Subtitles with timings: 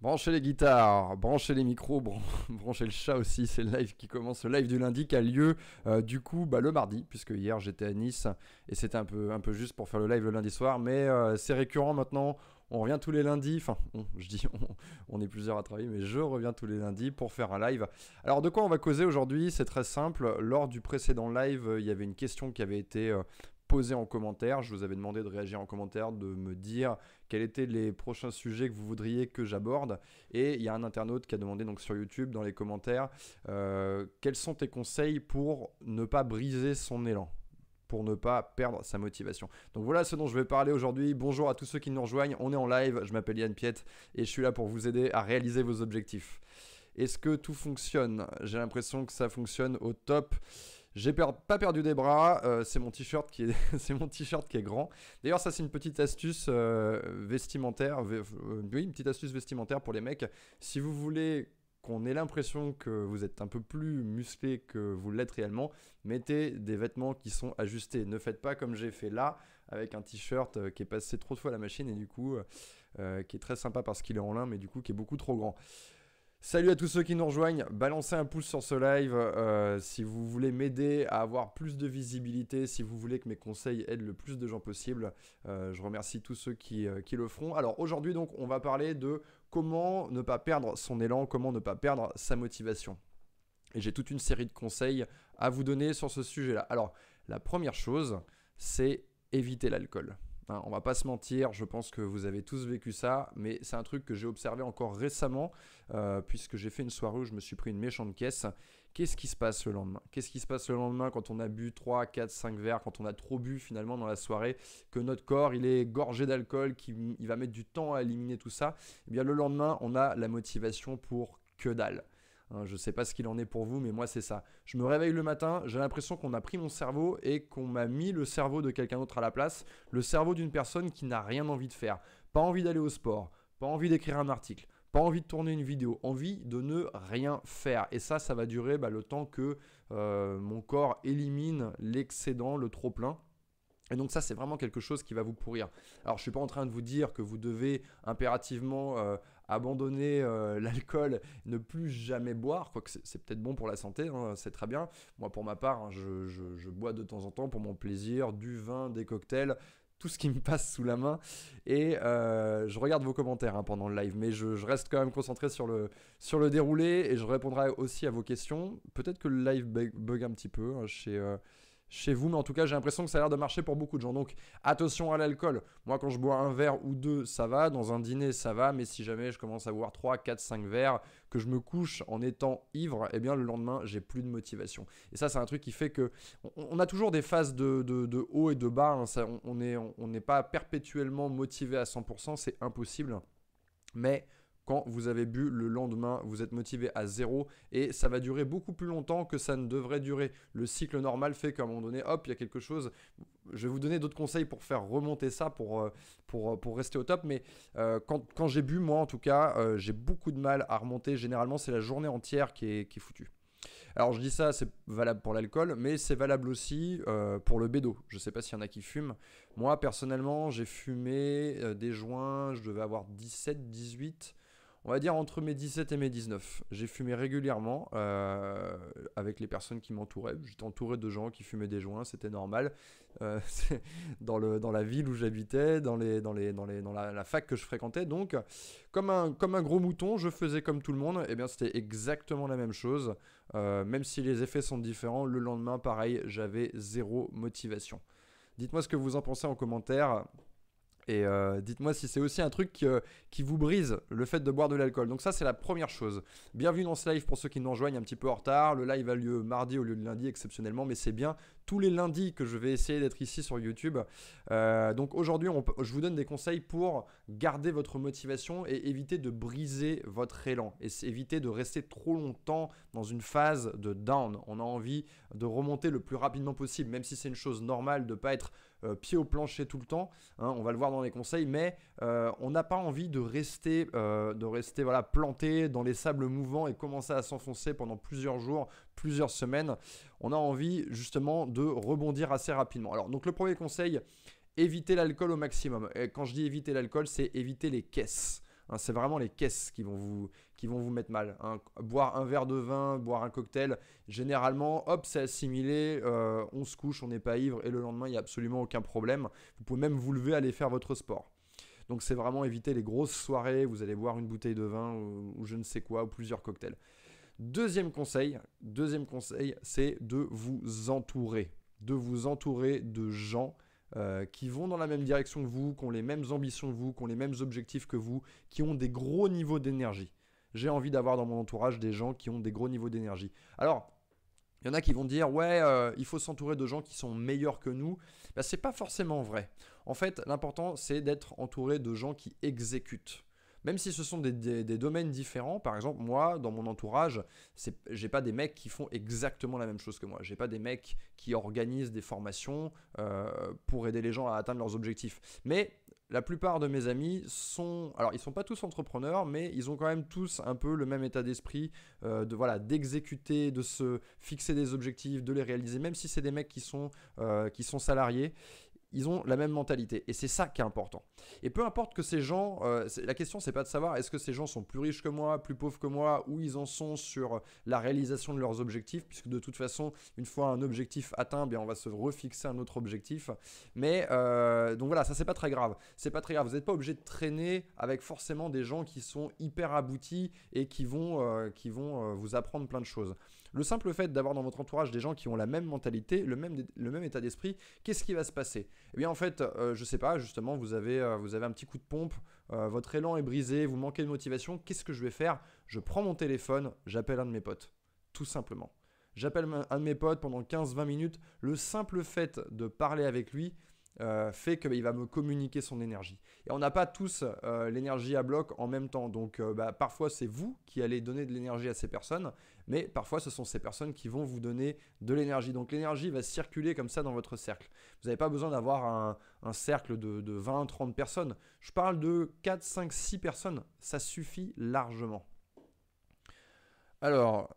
[0.00, 2.02] Branchez les guitares, branchez les micros,
[2.50, 5.22] branchez le chat aussi, c'est le live qui commence, le live du lundi qui a
[5.22, 8.26] lieu euh, du coup bah, le mardi, puisque hier j'étais à Nice
[8.68, 11.08] et c'était un peu, un peu juste pour faire le live le lundi soir, mais
[11.08, 12.36] euh, c'est récurrent maintenant,
[12.70, 13.78] on revient tous les lundis, enfin
[14.16, 14.46] je dis
[15.08, 17.86] on, est plusieurs à travailler, mais je reviens tous les lundis pour faire un live.
[18.24, 21.84] Alors de quoi on va causer aujourd'hui C'est très simple, lors du précédent live, il
[21.84, 23.22] y avait une question qui avait été euh,
[23.68, 24.62] poser en commentaire.
[24.62, 26.96] Je vous avais demandé de réagir en commentaire, de me dire
[27.28, 29.98] quels étaient les prochains sujets que vous voudriez que j'aborde.
[30.30, 33.08] Et il y a un internaute qui a demandé donc sur YouTube dans les commentaires
[33.48, 37.30] euh, quels sont tes conseils pour ne pas briser son élan
[37.88, 39.48] pour ne pas perdre sa motivation.
[39.74, 41.14] Donc voilà ce dont je vais parler aujourd'hui.
[41.14, 42.34] Bonjour à tous ceux qui nous rejoignent.
[42.40, 43.00] On est en live.
[43.04, 43.84] Je m'appelle Yann Piette
[44.16, 46.40] et je suis là pour vous aider à réaliser vos objectifs.
[46.96, 48.26] Est-ce que tout fonctionne?
[48.40, 50.34] J'ai l'impression que ça fonctionne au top.
[50.94, 54.90] J'ai pas perdu des bras, euh, c'est mon t-shirt qui est grand.
[55.22, 58.22] D'ailleurs, ça c'est une petite astuce euh, vestimentaire, euh,
[58.72, 60.24] oui, petite astuce vestimentaire pour les mecs.
[60.60, 61.48] Si vous voulez
[61.82, 65.70] qu'on ait l'impression que vous êtes un peu plus musclé que vous l'êtes réellement,
[66.04, 68.06] mettez des vêtements qui sont ajustés.
[68.06, 69.36] Ne faites pas comme j'ai fait là,
[69.68, 72.38] avec un t-shirt qui est passé trop de fois à la machine et du coup,
[73.28, 75.18] qui est très sympa parce qu'il est en lin, mais du coup qui est beaucoup
[75.18, 75.56] trop grand.
[76.46, 80.02] Salut à tous ceux qui nous rejoignent, balancez un pouce sur ce live euh, si
[80.02, 84.02] vous voulez m'aider à avoir plus de visibilité, si vous voulez que mes conseils aident
[84.02, 85.14] le plus de gens possible.
[85.48, 87.54] Euh, je remercie tous ceux qui, euh, qui le feront.
[87.54, 91.60] Alors aujourd'hui donc on va parler de comment ne pas perdre son élan, comment ne
[91.60, 92.98] pas perdre sa motivation.
[93.74, 95.06] Et j'ai toute une série de conseils
[95.38, 96.60] à vous donner sur ce sujet-là.
[96.68, 96.92] Alors
[97.26, 98.20] la première chose,
[98.58, 100.18] c'est éviter l'alcool.
[100.48, 103.58] Hein, on va pas se mentir, je pense que vous avez tous vécu ça, mais
[103.62, 105.52] c'est un truc que j'ai observé encore récemment,
[105.94, 108.46] euh, puisque j'ai fait une soirée où je me suis pris une méchante caisse.
[108.92, 110.00] Qu'est-ce qui se passe le lendemain?
[110.12, 113.00] Qu'est-ce qui se passe le lendemain quand on a bu 3, 4, 5 verres, quand
[113.00, 114.56] on a trop bu finalement dans la soirée,
[114.90, 118.50] que notre corps il est gorgé d'alcool, qu'il va mettre du temps à éliminer tout
[118.50, 118.76] ça?
[119.08, 122.04] Eh bien le lendemain, on a la motivation pour que dalle.
[122.50, 124.44] Hein, je ne sais pas ce qu'il en est pour vous, mais moi c'est ça.
[124.64, 127.86] Je me réveille le matin, j'ai l'impression qu'on a pris mon cerveau et qu'on m'a
[127.86, 131.22] mis le cerveau de quelqu'un d'autre à la place, le cerveau d'une personne qui n'a
[131.22, 131.98] rien envie de faire,
[132.32, 135.62] pas envie d'aller au sport, pas envie d'écrire un article, pas envie de tourner une
[135.62, 137.86] vidéo, envie de ne rien faire.
[137.90, 139.58] Et ça, ça va durer bah, le temps que
[139.90, 143.18] euh, mon corps élimine l'excédent, le trop plein.
[143.90, 145.68] Et donc ça, c'est vraiment quelque chose qui va vous pourrir.
[146.04, 149.16] Alors, je suis pas en train de vous dire que vous devez impérativement euh,
[149.48, 154.34] abandonner euh, l'alcool, ne plus jamais boire, quoique c'est peut-être bon pour la santé, hein,
[154.36, 154.88] c'est très bien.
[155.18, 158.56] Moi, pour ma part, hein, je, bois de temps en temps pour mon plaisir, du
[158.56, 159.56] vin, des cocktails,
[159.98, 161.18] tout ce qui me passe sous la main.
[161.66, 165.12] Et euh, je regarde vos commentaires hein, pendant le live, mais je, reste quand même
[165.12, 165.88] concentré sur le,
[166.18, 168.80] sur le déroulé et je répondrai aussi à vos questions.
[168.92, 171.18] Peut-être que le live bug, un petit peu chez
[171.94, 173.76] chez vous, mais en tout cas, j'ai l'impression que ça a l'air de marcher pour
[173.76, 174.12] beaucoup de gens.
[174.12, 174.34] Donc,
[174.64, 175.62] attention à l'alcool.
[175.86, 177.70] Moi, quand je bois un verre ou deux, ça va.
[177.70, 178.72] Dans un dîner, ça va.
[178.72, 181.00] Mais si jamais je commence à boire 3, 4, 5 verres,
[181.30, 184.86] que je me couche en étant ivre, eh bien, le lendemain, j'ai plus de motivation.
[185.12, 186.10] Et ça, c'est un truc qui fait que
[186.56, 188.92] on, a toujours des phases de, haut et de bas.
[188.92, 189.40] Hein.
[189.44, 193.20] On n'est pas perpétuellement motivé à 100%, c'est impossible.
[193.94, 194.26] Mais
[194.66, 198.44] quand vous avez bu le lendemain, vous êtes motivé à zéro et ça va durer
[198.44, 200.32] beaucoup plus longtemps que ça ne devrait durer.
[200.52, 202.90] Le cycle normal fait qu'à un moment donné, hop, il y a quelque chose.
[203.52, 205.90] Je vais vous donner d'autres conseils pour faire remonter ça, pour, euh,
[206.26, 207.22] pour, euh, pour rester au top.
[207.24, 207.42] Mais
[207.76, 211.16] euh, quand, j'ai bu, moi en tout cas, j'ai beaucoup de mal à remonter.
[211.16, 213.30] Généralement, c'est la journée entière qui est, qui est foutue.
[213.96, 217.00] Alors je dis ça, c'est valable pour l'alcool, mais c'est valable aussi
[217.44, 217.96] pour le bédo.
[218.08, 219.14] Je sais pas s'il y en a qui fument.
[219.56, 224.34] Moi personnellement, j'ai fumé des joints, je devais avoir 17, 18
[224.84, 226.62] on va dire entre mes 17 et mes 19.
[226.70, 228.76] J'ai fumé régulièrement euh,
[229.16, 230.36] avec les personnes qui m'entouraient.
[230.44, 232.72] J'étais entouré de gens qui fumaient des joints, c'était normal.
[233.22, 233.40] Euh,
[234.20, 237.24] dans, le, dans la ville où j'habitais, dans, les, dans, les, dans, les, dans la,
[237.24, 238.04] fac que je fréquentais.
[238.04, 238.36] Donc,
[238.92, 241.18] comme un, comme un gros mouton, je faisais comme tout le monde.
[241.28, 243.14] Et eh bien, c'était exactement la même chose.
[243.54, 248.00] Euh, même si les effets sont différents, le lendemain, pareil, j'avais zéro motivation.
[248.58, 250.24] Dites-moi ce que vous en pensez en commentaire.
[251.08, 253.00] Et euh, dites-moi si c'est aussi un truc euh,
[253.30, 255.08] qui, vous brise le fait de boire de l'alcool.
[255.08, 256.22] Donc ça c'est la première chose.
[256.54, 258.74] Bienvenue dans ce live pour ceux qui nous rejoignent un petit peu en retard.
[258.74, 261.36] Le live a lieu mardi au lieu de lundi exceptionnellement, mais c'est bien
[261.66, 263.98] tous les lundis que je vais essayer d'être ici sur YouTube.
[264.50, 265.48] Euh, donc aujourd'hui
[265.80, 270.74] je vous donne des conseils pour garder votre motivation et éviter de briser votre élan.
[270.80, 274.38] Et éviter de rester trop longtemps dans une phase de down.
[274.46, 275.04] On a envie
[275.34, 278.32] de remonter le plus rapidement possible, même si c'est une chose normale de ne pas
[278.32, 278.52] être
[278.94, 280.10] pied au plancher tout le temps.
[280.38, 280.52] Hein.
[280.56, 283.88] on va le voir dans les conseils, mais euh, on n'a pas envie de rester,
[283.94, 284.34] euh,
[285.12, 289.76] planté dans les sables mouvants et commencer à s'enfoncer pendant plusieurs jours, plusieurs semaines.
[290.20, 292.92] On a envie justement de rebondir assez rapidement.
[292.92, 294.00] Alors, donc le premier conseil,
[294.56, 295.88] éviter l'alcool au maximum.
[295.94, 298.42] Et quand je dis éviter l'alcool, c'est éviter les caisses.
[298.68, 300.30] Hein, c'est vraiment les caisses qui vont vous,
[300.68, 301.36] vont vous mettre mal.
[301.80, 303.78] Boire un verre de vin, boire un cocktail,
[304.08, 308.08] généralement, hop, c'est assimilé, euh, on se couche, on n'est pas ivre, et le lendemain,
[308.08, 309.28] il n'y a absolument aucun problème.
[309.58, 311.30] Vous pouvez même vous lever, aller faire votre sport.
[311.88, 315.44] Donc c'est vraiment éviter les grosses soirées, vous allez boire une bouteille de vin ou,
[315.44, 316.76] je ne sais quoi, ou plusieurs cocktails.
[317.38, 321.50] Deuxième conseil, deuxième conseil, c'est de vous entourer.
[321.80, 323.56] De vous entourer de gens
[323.96, 326.76] euh, qui vont dans la même direction que vous, qui ont les mêmes ambitions que
[326.76, 330.10] vous, qui ont les mêmes objectifs que vous, qui ont des gros niveaux d'énergie.
[330.54, 333.32] J'ai envie d'avoir dans mon entourage des gens qui ont des gros niveaux d'énergie.
[333.58, 333.90] Alors,
[334.62, 336.94] il y en a qui vont dire ouais, euh, il faut s'entourer de gens qui
[336.94, 337.98] sont meilleurs que nous.
[338.34, 339.50] Ben, c'est pas forcément vrai.
[339.84, 343.23] En fait, l'important c'est d'être entouré de gens qui exécutent
[343.64, 347.22] même si ce sont des, domaines différents, par exemple, moi, dans mon entourage,
[347.90, 350.18] j'ai pas des mecs qui font exactement la même chose que moi.
[350.22, 354.60] J'ai pas des mecs qui organisent des formations euh, pour aider les gens à atteindre
[354.60, 355.40] leurs objectifs.
[355.44, 355.72] Mais
[356.10, 359.76] la plupart de mes amis sont, alors ils sont pas tous entrepreneurs, mais ils ont
[359.76, 361.70] quand même tous un peu le même état d'esprit
[362.04, 366.20] euh, de voilà d'exécuter, de se fixer des objectifs, de les réaliser, même si c'est
[366.20, 368.34] des mecs qui sont euh, qui sont salariés
[368.94, 370.04] ils ont la même mentalité.
[370.08, 371.04] Et c'est ça qui est important.
[371.42, 374.18] Et peu importe que ces gens, euh, la question c'est pas de savoir est-ce que
[374.18, 376.96] ces gens sont plus riches que moi, plus pauvres que moi, où ils en sont
[376.96, 381.46] sur la réalisation de leurs objectifs, puisque de toute façon, une fois un objectif atteint,
[381.46, 383.30] bien on va se refixer un autre objectif.
[383.74, 385.76] Mais euh, donc voilà, ça c'est pas très grave.
[385.96, 386.46] C'est pas très grave.
[386.46, 390.66] Vous n'êtes pas obligé de traîner avec forcément des gens qui sont hyper aboutis et
[390.66, 393.14] qui vont, euh, qui vont vous apprendre plein de choses.
[393.54, 396.34] Le simple fait d'avoir dans votre entourage des gens qui ont la même mentalité, le
[396.34, 398.68] même, état d'esprit, qu'est-ce qui va se passer?
[398.92, 401.52] Eh bien en fait, euh, je sais pas, justement, vous avez, euh, vous avez un
[401.52, 402.14] petit coup de pompe,
[402.52, 405.38] euh, votre élan est brisé, vous manquez de motivation, qu'est-ce que je vais faire?
[405.68, 407.70] Je prends mon téléphone, j'appelle un de mes potes,
[408.12, 408.72] tout simplement.
[409.14, 411.20] J'appelle un de mes potes pendant 15-20 minutes.
[411.40, 413.54] Le simple fait de parler avec lui,
[414.00, 416.18] euh, fait qu'il va me communiquer son énergie.
[416.48, 419.08] Et on n'a pas tous euh, l'énergie à bloc en même temps.
[419.08, 422.32] Donc euh, bah, parfois c'est vous qui allez donner de l'énergie à ces personnes,
[422.66, 425.52] mais parfois ce sont ces personnes qui vont vous donner de l'énergie.
[425.52, 427.70] Donc l'énergie va circuler comme ça dans votre cercle.
[428.02, 431.36] Vous n'avez pas besoin d'avoir un, cercle de, de 20-30 personnes.
[431.60, 433.62] Je parle de 4, 5, 6 personnes.
[433.78, 435.24] Ça suffit largement.
[437.00, 437.54] Alors,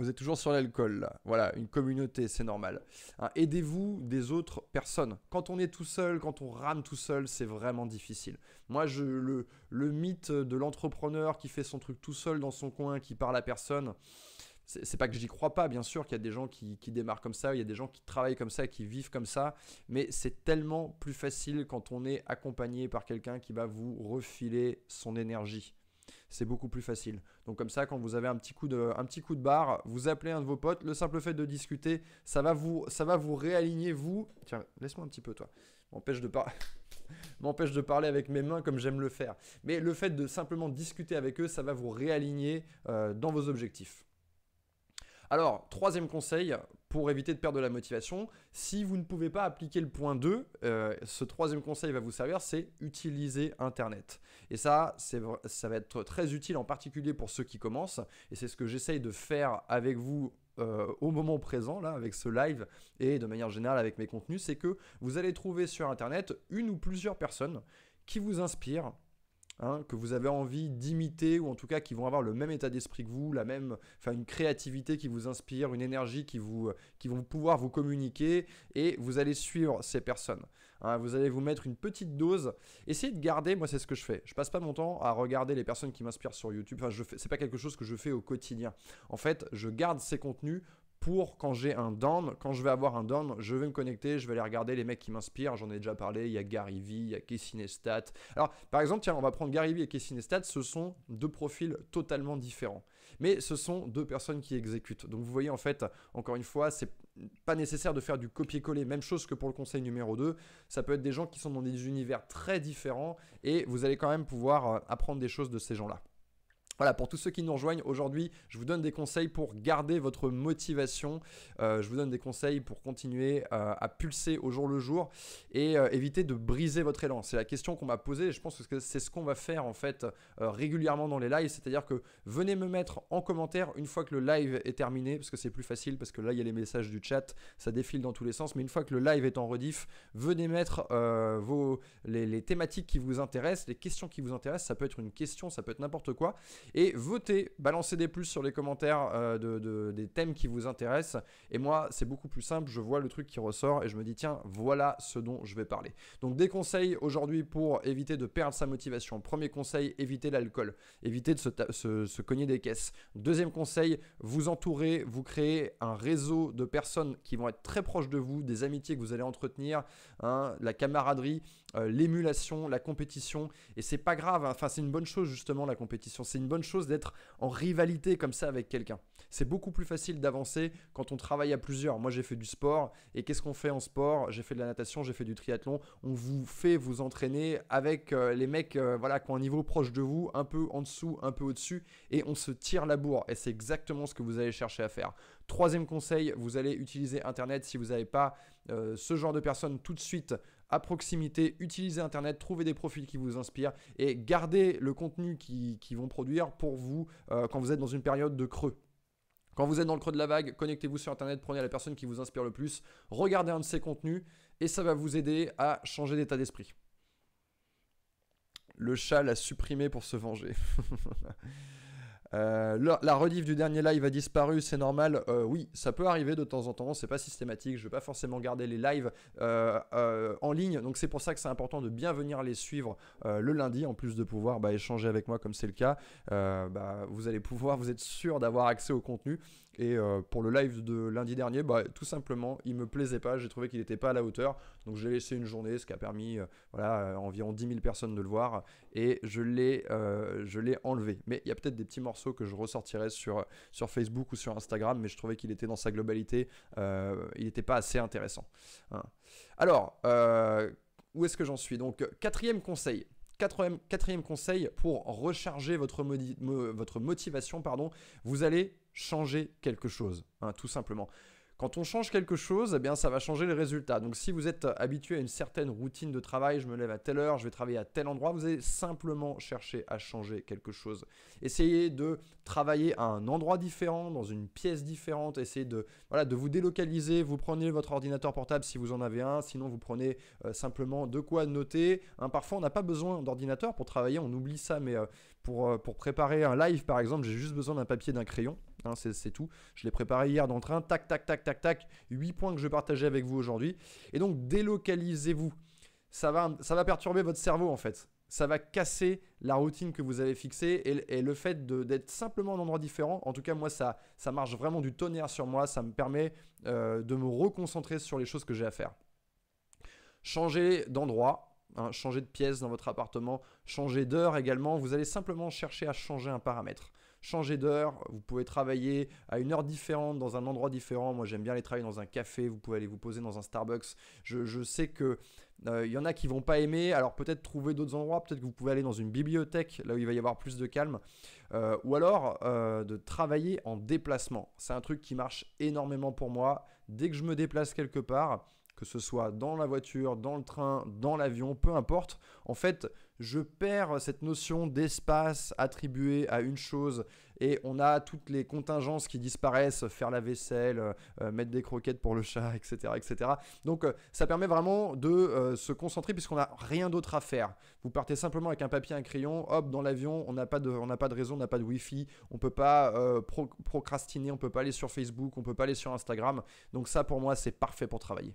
[0.00, 1.20] vous êtes toujours sur l'alcool là.
[1.24, 2.82] Voilà, une communauté, c'est normal.
[3.18, 5.16] Hein, aidez-vous des autres personnes.
[5.30, 8.38] Quand on est tout seul, quand on rame tout seul, c'est vraiment difficile.
[8.68, 9.46] Moi, je, le,
[9.92, 13.42] mythe de l'entrepreneur qui fait son truc tout seul dans son coin, qui parle à
[13.42, 13.94] personne,
[14.66, 17.20] c'est pas que j'y crois pas, bien sûr qu'il y a des gens qui, démarrent
[17.20, 19.54] comme ça, il y a des gens qui travaillent comme ça, qui vivent comme ça,
[19.88, 24.82] mais c'est tellement plus facile quand on est accompagné par quelqu'un qui va vous refiler
[24.88, 25.75] son énergie
[26.28, 27.22] c'est beaucoup plus facile.
[27.46, 30.40] Donc comme ça, quand vous avez un petit coup de, un barre, vous appelez un
[30.40, 32.84] de vos potes, le simple fait de discuter, ça va vous,
[33.34, 34.28] réaligner vous.
[34.44, 35.48] Tiens, laisse-moi un petit peu toi.
[35.92, 36.52] M'empêche de parler.
[37.40, 39.34] m'empêche de parler avec mes mains comme j'aime le faire.
[39.64, 43.48] Mais le fait de simplement discuter avec eux, ça va vous réaligner euh, dans vos
[43.48, 44.04] objectifs.
[45.30, 46.54] Alors, troisième conseil,
[46.88, 50.14] pour éviter de perdre de la motivation, si vous ne pouvez pas appliquer le point
[50.14, 54.20] 2, euh, ce troisième conseil va vous servir, c'est utiliser Internet.
[54.50, 58.00] Et ça, ça va être très utile en particulier pour ceux qui commencent,
[58.30, 62.14] et c'est ce que j'essaye de faire avec vous euh, au moment présent, là, avec
[62.14, 62.66] ce live,
[62.98, 66.70] et de manière générale avec mes contenus, c'est que vous allez trouver sur Internet une
[66.70, 67.60] ou plusieurs personnes
[68.06, 68.92] qui vous inspirent,
[69.58, 72.50] Hein, que vous avez envie d'imiter ou en tout cas qui vont avoir le même
[72.50, 76.36] état d'esprit que vous, la même, enfin une créativité qui vous inspire, une énergie qui
[76.36, 78.44] vous, qui vont pouvoir vous communiquer
[78.74, 80.44] et vous allez suivre ces personnes.
[80.82, 80.98] Hein.
[80.98, 82.52] vous allez vous mettre une petite dose.
[82.86, 84.20] Essayez de garder, moi c'est ce que je fais.
[84.26, 86.78] Je passe pas mon temps à regarder les personnes qui m'inspirent sur YouTube.
[86.82, 88.74] Enfin, je fais, c'est pas quelque chose que je fais au quotidien.
[89.08, 90.60] En fait, je garde ces contenus
[91.06, 94.18] pour quand j'ai un down, quand je vais avoir un down, je vais me connecter,
[94.18, 95.54] je vais aller regarder les mecs qui m'inspirent.
[95.54, 96.26] J'en ai déjà parlé.
[96.26, 98.06] Il y a Gary Vee, il y a Casey Neistat.
[98.34, 100.42] Alors, par exemple, tiens, on va prendre Gary Vee et Casey Neistat.
[100.42, 102.84] Ce sont deux profils totalement différents.
[103.20, 105.06] Mais ce sont deux personnes qui exécutent.
[105.06, 106.90] Donc, vous voyez, en fait, encore une fois, c'est
[107.44, 108.84] pas nécessaire de faire du copier-coller.
[108.84, 110.34] Même chose que pour le conseil numéro 2.
[110.66, 113.96] Ça peut être des gens qui sont dans des univers très différents et vous allez
[113.96, 116.02] quand même pouvoir euh, apprendre des choses de ces gens-là.
[116.78, 119.98] Voilà, pour tous ceux qui nous rejoignent aujourd'hui, je vous donne des conseils pour garder
[119.98, 121.20] votre motivation.
[121.60, 125.08] Euh, je vous donne des conseils pour continuer euh, à pulser au jour le jour
[125.52, 127.22] et euh, éviter de briser votre élan.
[127.22, 129.64] C'est la question qu'on m'a posée et je pense que c'est ce qu'on va faire
[129.64, 130.06] en fait
[130.36, 131.48] régulièrement dans les lives.
[131.48, 135.30] C'est-à-dire que venez me mettre en commentaire une fois que le live est terminé, parce
[135.30, 137.72] que c'est plus facile, parce que là il y a les messages du chat, ça
[137.72, 138.54] défile dans tous les sens.
[138.54, 140.86] Mais une fois que le live est en rediff, venez mettre
[141.40, 144.68] vos, les, les thématiques qui vous intéressent, les questions qui vous intéressent.
[144.68, 146.36] Ça peut être une question, ça peut être n'importe quoi.
[146.74, 151.22] Et votez, balancez des plus sur les commentaires euh, de, des thèmes qui vous intéressent.
[151.50, 152.70] Et moi, c'est beaucoup plus simple.
[152.70, 155.54] Je vois le truc qui ressort et je me dis, tiens, voilà ce dont je
[155.54, 155.94] vais parler.
[156.20, 159.20] Donc, des conseils aujourd'hui pour éviter de perdre sa motivation.
[159.20, 160.74] Premier conseil, évitez l'alcool.
[161.02, 162.92] Évitez de se, cogner des caisses.
[163.14, 168.08] Deuxième conseil, vous entourez, vous créez un réseau de personnes qui vont être très proches
[168.08, 169.84] de vous, des amitiés que vous allez entretenir,
[170.22, 171.42] hein, la camaraderie,
[171.76, 173.48] euh, l'émulation, la compétition.
[173.76, 174.50] Et c'est pas grave, hein.
[174.50, 176.24] enfin, c'est une bonne chose justement la compétition.
[176.24, 178.98] C'est une bonne chose d'être en rivalité comme ça avec quelqu'un.
[179.30, 181.98] C'est beaucoup plus facile d'avancer quand on travaille à plusieurs.
[181.98, 182.92] Moi, j'ai fait du sport.
[183.14, 184.30] Et qu'est-ce qu'on fait en sport?
[184.30, 185.80] J'ai fait de la natation, j'ai fait du triathlon.
[186.02, 189.62] On vous fait vous entraîner avec euh, les mecs euh, voilà, qui ont un niveau
[189.62, 191.84] proche de vous, un peu en dessous, un peu au-dessus.
[192.10, 193.24] Et on se tire la bourre.
[193.28, 195.12] Et c'est exactement ce que vous allez chercher à faire.
[195.46, 198.34] Troisième conseil, vous allez utiliser Internet si vous n'avez pas
[198.70, 200.34] euh, ce genre de personnes tout de suite
[200.68, 205.78] à proximité, utilisez Internet, trouvez des profils qui vous inspirent et gardez le contenu qu'ils
[205.78, 208.76] qui vont produire pour vous quand vous êtes dans une période de creux.
[209.56, 211.94] Quand vous êtes dans le creux de la vague, connectez-vous sur Internet, prenez la personne
[211.94, 214.22] qui vous inspire le plus, regardez un de ses contenus
[214.60, 216.74] et ça va vous aider à changer d'état d'esprit.
[218.76, 220.52] Le chat l'a supprimé pour se venger.
[222.36, 225.24] Euh, la, rediff du dernier live a disparu, c'est normal.
[225.28, 227.78] Euh, oui, ça peut arriver de temps en temps, c'est pas systématique.
[227.78, 231.40] Je vais pas forcément garder les lives euh, en ligne, donc c'est pour ça que
[231.40, 235.08] c'est important de bien venir les suivre le lundi, en plus de pouvoir bah, échanger
[235.08, 235.96] avec moi comme c'est le cas.
[236.28, 239.38] Bah, vous allez pouvoir, vous êtes sûr d'avoir accès au contenu.
[239.78, 243.36] Et euh, pour le live de lundi dernier, bah, tout simplement, il me plaisait pas.
[243.38, 244.56] J'ai trouvé qu'il n'était pas à la hauteur.
[244.86, 246.46] Donc j'ai laissé une journée, ce qui a permis euh,
[246.78, 248.64] euh, environ 10 000 personnes de le voir.
[248.94, 251.18] Et je l'ai, je l'ai enlevé.
[251.26, 254.36] Mais il y a peut-être des petits morceaux que je ressortirai sur, sur Facebook ou
[254.36, 254.98] sur Instagram.
[254.98, 256.48] Mais je trouvais qu'il était dans sa globalité.
[256.76, 258.48] il n'était pas assez intéressant.
[258.90, 259.02] Hein.
[259.58, 260.00] Alors,
[261.14, 261.76] où est-ce que j'en suis?
[261.76, 263.06] Donc, quatrième conseil.
[263.38, 267.90] Quatrième, quatrième, conseil pour recharger votre, votre motivation, pardon,
[268.24, 271.08] vous allez changer quelque chose, hein, tout simplement.
[271.58, 273.98] Quand on change quelque chose, eh bien, ça va changer les résultats.
[273.98, 276.98] Donc si vous êtes habitué à une certaine routine de travail, je me lève à
[276.98, 280.70] telle heure, je vais travailler à tel endroit, vous allez simplement chercher à changer quelque
[280.70, 281.06] chose.
[281.40, 286.36] Essayez de travailler à un endroit différent, dans une pièce différente, essayez de, voilà, de
[286.36, 290.18] vous délocaliser, vous prenez votre ordinateur portable si vous en avez un, sinon vous prenez
[290.44, 292.02] euh, simplement de quoi noter.
[292.18, 295.06] Hein, parfois on n'a pas besoin d'ordinateur pour travailler, on oublie ça, mais euh,
[295.42, 298.58] pour, euh, pour préparer un live par exemple, j'ai juste besoin d'un papier, d'un crayon.
[298.86, 299.48] Hein, c'est tout.
[299.74, 300.80] Je l'ai préparé hier dans le train.
[300.80, 301.86] Tac, tac, tac, tac, tac.
[302.10, 303.76] 8 points que je partager avec vous aujourd'hui.
[304.12, 305.52] Et donc, délocalisez-vous.
[306.10, 308.08] Ça va, ça va perturber votre cerveau en fait.
[308.28, 312.58] Ça va casser la routine que vous avez fixée et, le fait d'être simplement en
[312.58, 313.20] endroit différent.
[313.24, 315.66] En tout cas, moi, ça, ça marche vraiment du tonnerre sur moi.
[315.66, 316.32] Ça me permet
[316.66, 318.94] euh, de me reconcentrer sur les choses que j'ai à faire.
[320.22, 324.76] Changer d'endroit, hein, changer de pièce dans votre appartement, changer d'heure également.
[324.76, 326.90] Vous allez simplement chercher à changer un paramètre
[327.26, 331.12] changer d'heure, vous pouvez travailler à une heure différente, dans un endroit différent.
[331.12, 333.42] Moi, j'aime bien aller travailler dans un café, vous pouvez aller vous poser dans un
[333.42, 333.96] Starbucks.
[334.22, 335.18] Je, sais que
[335.66, 338.40] euh, il y en a qui vont pas aimer, alors peut-être trouver d'autres endroits, peut-être
[338.40, 340.66] que vous pouvez aller dans une bibliothèque, là où il va y avoir plus de
[340.66, 341.00] calme,
[341.52, 344.52] euh, ou alors euh, de travailler en déplacement.
[344.56, 346.64] C'est un truc qui marche énormément pour moi.
[346.88, 350.44] Dès que je me déplace quelque part, que ce soit dans la voiture, dans le
[350.44, 352.20] train, dans l'avion, peu importe.
[352.44, 352.86] En fait,
[353.18, 357.04] je perds cette notion d'espace attribué à une chose
[357.40, 362.00] et on a toutes les contingences qui disparaissent, faire la vaisselle, euh, mettre des croquettes
[362.00, 362.94] pour le chat, etc.
[362.96, 363.30] etc.
[363.64, 367.54] Donc euh, ça permet vraiment de euh, se concentrer puisqu'on n'a rien d'autre à faire.
[367.82, 370.96] Vous partez simplement avec un papier, un crayon, hop, dans l'avion, on n'a pas, de,
[370.96, 372.92] pas de réseau, on n'a pas de Wi-Fi, on peut pas
[373.64, 376.42] procrastiner, on peut pas aller sur Facebook, on peut pas aller sur Instagram.
[376.72, 378.34] Donc ça pour moi c'est parfait pour travailler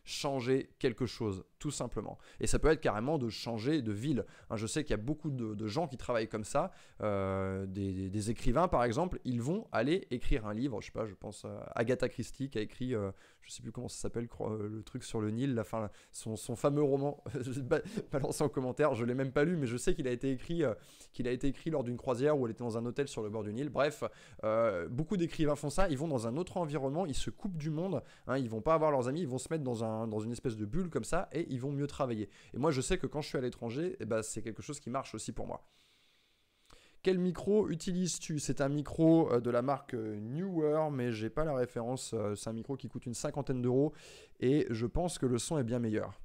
[0.03, 2.17] changer quelque chose, tout simplement.
[2.39, 4.25] Et ça peut être carrément de changer de ville.
[4.49, 8.29] Hein, je sais qu'il y a beaucoup de, gens qui travaillent comme ça, euh, des,
[8.29, 11.71] écrivains par exemple, ils vont aller écrire un livre, je sais pas, je pense à
[11.75, 15.03] Agatha Christie qui a écrit, euh, je sais plus comment ça s'appelle, euh, le truc
[15.03, 17.23] sur le Nil, la fin, son, fameux roman,
[18.11, 20.63] balancé en commentaire, je l'ai même pas lu, mais je sais qu'il a été écrit,
[21.13, 23.29] qu'il a été écrit lors d'une croisière où elle était dans un hôtel sur le
[23.29, 23.69] bord du Nil.
[23.69, 24.03] Bref,
[24.89, 28.03] beaucoup d'écrivains font ça, ils vont dans un autre environnement, ils se coupent du monde,
[28.27, 30.31] hein, ils vont pas avoir leurs amis, ils vont se mettre dans un dans une
[30.31, 32.29] espèce de bulle comme ça et ils vont mieux travailler.
[32.53, 34.79] Et moi, je sais que quand je suis à l'étranger, eh ben, c'est quelque chose
[34.79, 35.63] qui marche aussi pour moi.
[37.03, 38.37] Quel micro utilises-tu?
[38.37, 42.13] C'est un micro euh, de la marque euh, Newer, mais j'ai pas la référence.
[42.13, 43.91] Euh, c'est un micro qui coûte une cinquantaine d'euros
[44.39, 46.21] et je pense que le son est bien meilleur.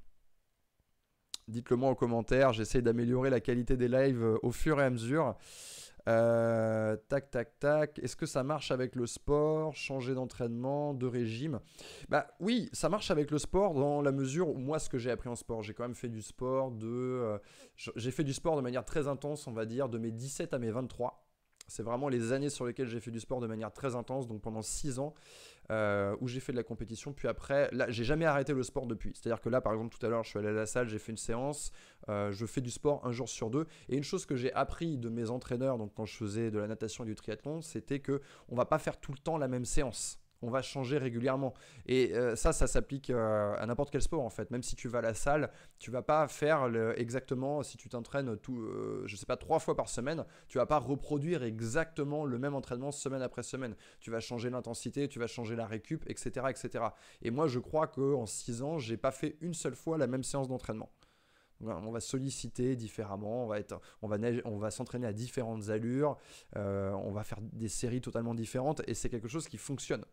[1.49, 5.37] Dites-le moi en commentaire, j'essaie d'améliorer la qualité des lives au fur et à mesure.
[6.08, 7.98] Euh, tac, tac, tac.
[7.98, 11.60] Est-ce que ça marche avec le sport Changer d'entraînement, de régime?
[12.08, 15.10] Bah oui, ça marche avec le sport dans la mesure où moi, ce que j'ai
[15.10, 16.86] appris en sport, j'ai quand même fait du sport de.
[16.86, 17.38] Euh,
[17.96, 20.58] j'ai fait du sport de manière très intense, on va dire, de mes 17 à
[20.58, 21.22] mes 23.
[21.68, 24.40] C'est vraiment les années sur lesquelles j'ai fait du sport de manière très intense, donc
[24.40, 25.14] pendant 6 ans.
[25.73, 27.12] Euh, où j'ai fait de la compétition.
[27.12, 29.12] Puis après, là, j'ai jamais arrêté le sport depuis.
[29.14, 31.00] C'est-à-dire que là, par exemple, tout à l'heure, je suis allé à la salle, j'ai
[31.00, 31.73] fait une séance,
[32.08, 33.66] euh, je fais du sport un jour sur deux.
[33.88, 36.68] Et une chose que j'ai appris de mes entraîneurs, donc quand je faisais de la
[36.68, 39.64] natation et du triathlon, c'était que on va pas faire tout le temps la même
[39.64, 41.55] séance on va changer régulièrement.
[41.87, 44.50] Et euh, ça, ça s'applique euh, à n'importe quel sport en fait.
[44.50, 46.66] Même si tu vas à la salle, tu vas pas faire
[46.97, 50.78] exactement, si tu t'entraînes euh, je sais pas, trois fois par semaine, tu vas pas
[50.78, 53.75] reproduire exactement le même entraînement semaine après semaine.
[54.00, 56.47] Tu vas changer l'intensité, tu vas changer la récup, etc.
[56.49, 56.85] etc.
[57.23, 60.23] Et moi, je crois qu'en six ans, j'ai pas fait une seule fois la même
[60.23, 60.90] séance d'entraînement.
[61.62, 66.19] On va solliciter différemment, on va, être, va, on va s'entraîner à différentes allures,
[66.55, 70.05] on va faire des séries totalement différentes et c'est quelque chose qui fonctionne.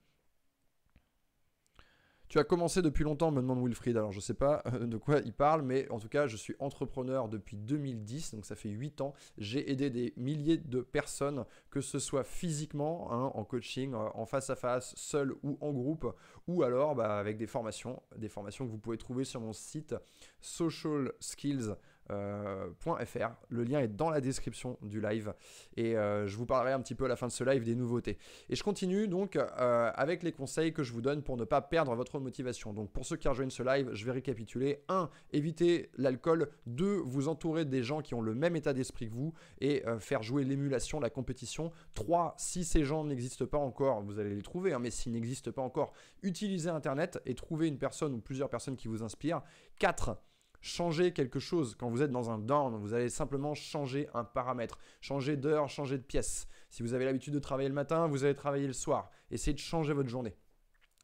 [2.34, 3.96] Tu as commencé depuis longtemps, me demande Wilfried.
[3.96, 6.36] Alors, je ne sais pas euh, de quoi il parle, mais en tout cas, je
[6.36, 9.14] suis entrepreneur depuis 2010, donc ça fait 8 ans.
[9.38, 14.26] J'ai aidé des milliers de personnes, que ce soit physiquement, hein, en coaching, euh, en
[14.26, 16.12] face à face, seul ou en groupe,
[16.48, 19.94] ou alors bah, avec des formations, des formations que vous pouvez trouver sur mon site
[20.42, 21.70] Social Skills.
[21.70, 21.76] Euh,
[22.10, 23.30] .fr.
[23.50, 25.34] Le lien est dans la description du live
[25.78, 27.76] et euh, je vous parlerai un petit peu à la fin de ce live des
[27.76, 28.18] nouveautés.
[28.50, 31.62] Et je continue donc euh, avec les conseils que je vous donne pour ne pas
[31.62, 32.74] perdre votre motivation.
[32.74, 34.84] Donc pour ceux qui rejoignent ce live, je vais récapituler.
[34.90, 35.10] 1.
[35.32, 36.50] Évitez l'alcool.
[36.68, 37.02] 2.
[37.06, 40.44] Vous entourer des gens qui ont le même état d'esprit que vous et faire jouer
[40.44, 41.72] l'émulation, la compétition.
[41.94, 42.36] 3.
[42.38, 45.62] Si ces gens n'existent pas encore, vous allez les trouver, hein, mais s'ils n'existent pas
[45.62, 49.42] encore, utilisez Internet et trouvez une personne ou plusieurs personnes qui vous inspirent.
[49.80, 50.18] 4
[50.64, 51.76] changer quelque chose.
[51.78, 55.98] Quand vous êtes dans un down, vous allez simplement changer un paramètre, changer d'heure, changer
[55.98, 56.48] de pièce.
[56.70, 59.12] Si vous avez l'habitude de travailler le matin, vous allez travailler le soir.
[59.30, 60.36] Essayez de changer votre journée.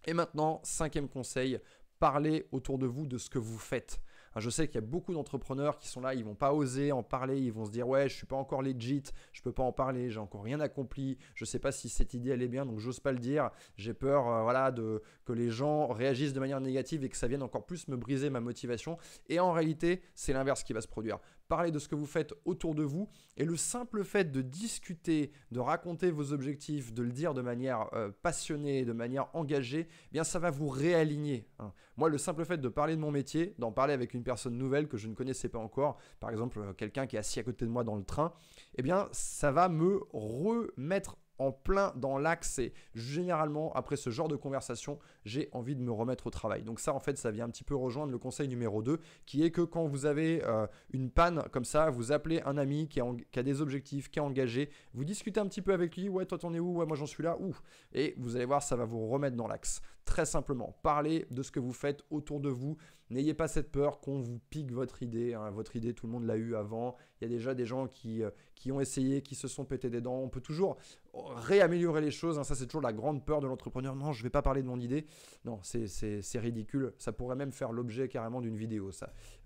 [0.05, 1.59] Et maintenant, cinquième conseil,
[1.99, 4.01] parlez autour de vous de ce que vous faites.
[4.35, 7.03] Je sais qu'il y a beaucoup d'entrepreneurs qui sont là, ils vont pas oser en
[7.03, 9.71] parler, ils vont se dire ouais, je suis pas encore legit, je peux pas en
[9.71, 12.79] parler, j'ai encore rien accompli, je sais pas si cette idée elle est bien, donc
[12.79, 13.49] j'ose pas le dire.
[13.77, 17.43] J'ai peur, euh, de que les gens réagissent de manière négative et que ça vienne
[17.43, 18.97] encore plus me briser ma motivation.
[19.27, 22.33] Et en réalité, c'est l'inverse qui va se produire parler de ce que vous faites
[22.45, 23.09] autour de vous.
[23.35, 27.89] Et le simple fait de discuter, de raconter vos objectifs, de le dire de manière
[27.93, 31.49] euh, passionnée, de manière engagée, eh bien ça va vous réaligner.
[31.59, 31.73] Hein.
[31.97, 34.87] Moi, le simple fait de parler de mon métier, d'en parler avec une personne nouvelle
[34.87, 37.65] que je ne connaissais pas encore, par exemple euh, quelqu'un qui est assis à côté
[37.65, 38.31] de moi dans le train,
[38.77, 44.27] eh bien ça va me remettre en plein dans l'axe et généralement après ce genre
[44.27, 46.63] de conversation j'ai envie de me remettre au travail.
[46.63, 49.43] Donc ça en fait ça vient un petit peu rejoindre le conseil numéro 2 qui
[49.43, 52.99] est que quand vous avez euh, une panne comme ça vous appelez un ami qui
[52.99, 56.37] a, des objectifs qui est engagé vous discutez un petit peu avec lui ouais toi
[56.37, 56.77] t'en es où?
[56.77, 57.55] Ouais moi j'en suis là où
[57.93, 61.51] et vous allez voir ça va vous remettre dans l'axe très simplement parlez de ce
[61.51, 62.77] que vous faites autour de vous
[63.11, 65.33] N'ayez pas cette peur qu'on vous pique votre idée.
[65.33, 65.49] Hein.
[65.49, 66.95] Votre idée, tout le monde l'a eu avant.
[67.19, 68.29] Il y a déjà des gens qui, euh,
[68.67, 70.19] ont essayé, qui se sont pété des dents.
[70.19, 70.77] On peut toujours
[71.13, 72.37] réaméliorer les choses.
[72.37, 72.43] Hein.
[72.43, 73.95] Ça, c'est toujours la grande peur de l'entrepreneur.
[73.95, 75.07] Non, je ne vais pas parler de mon idée.
[75.43, 76.93] Non, c'est ridicule.
[76.99, 78.91] Ça pourrait même faire l'objet carrément d'une vidéo.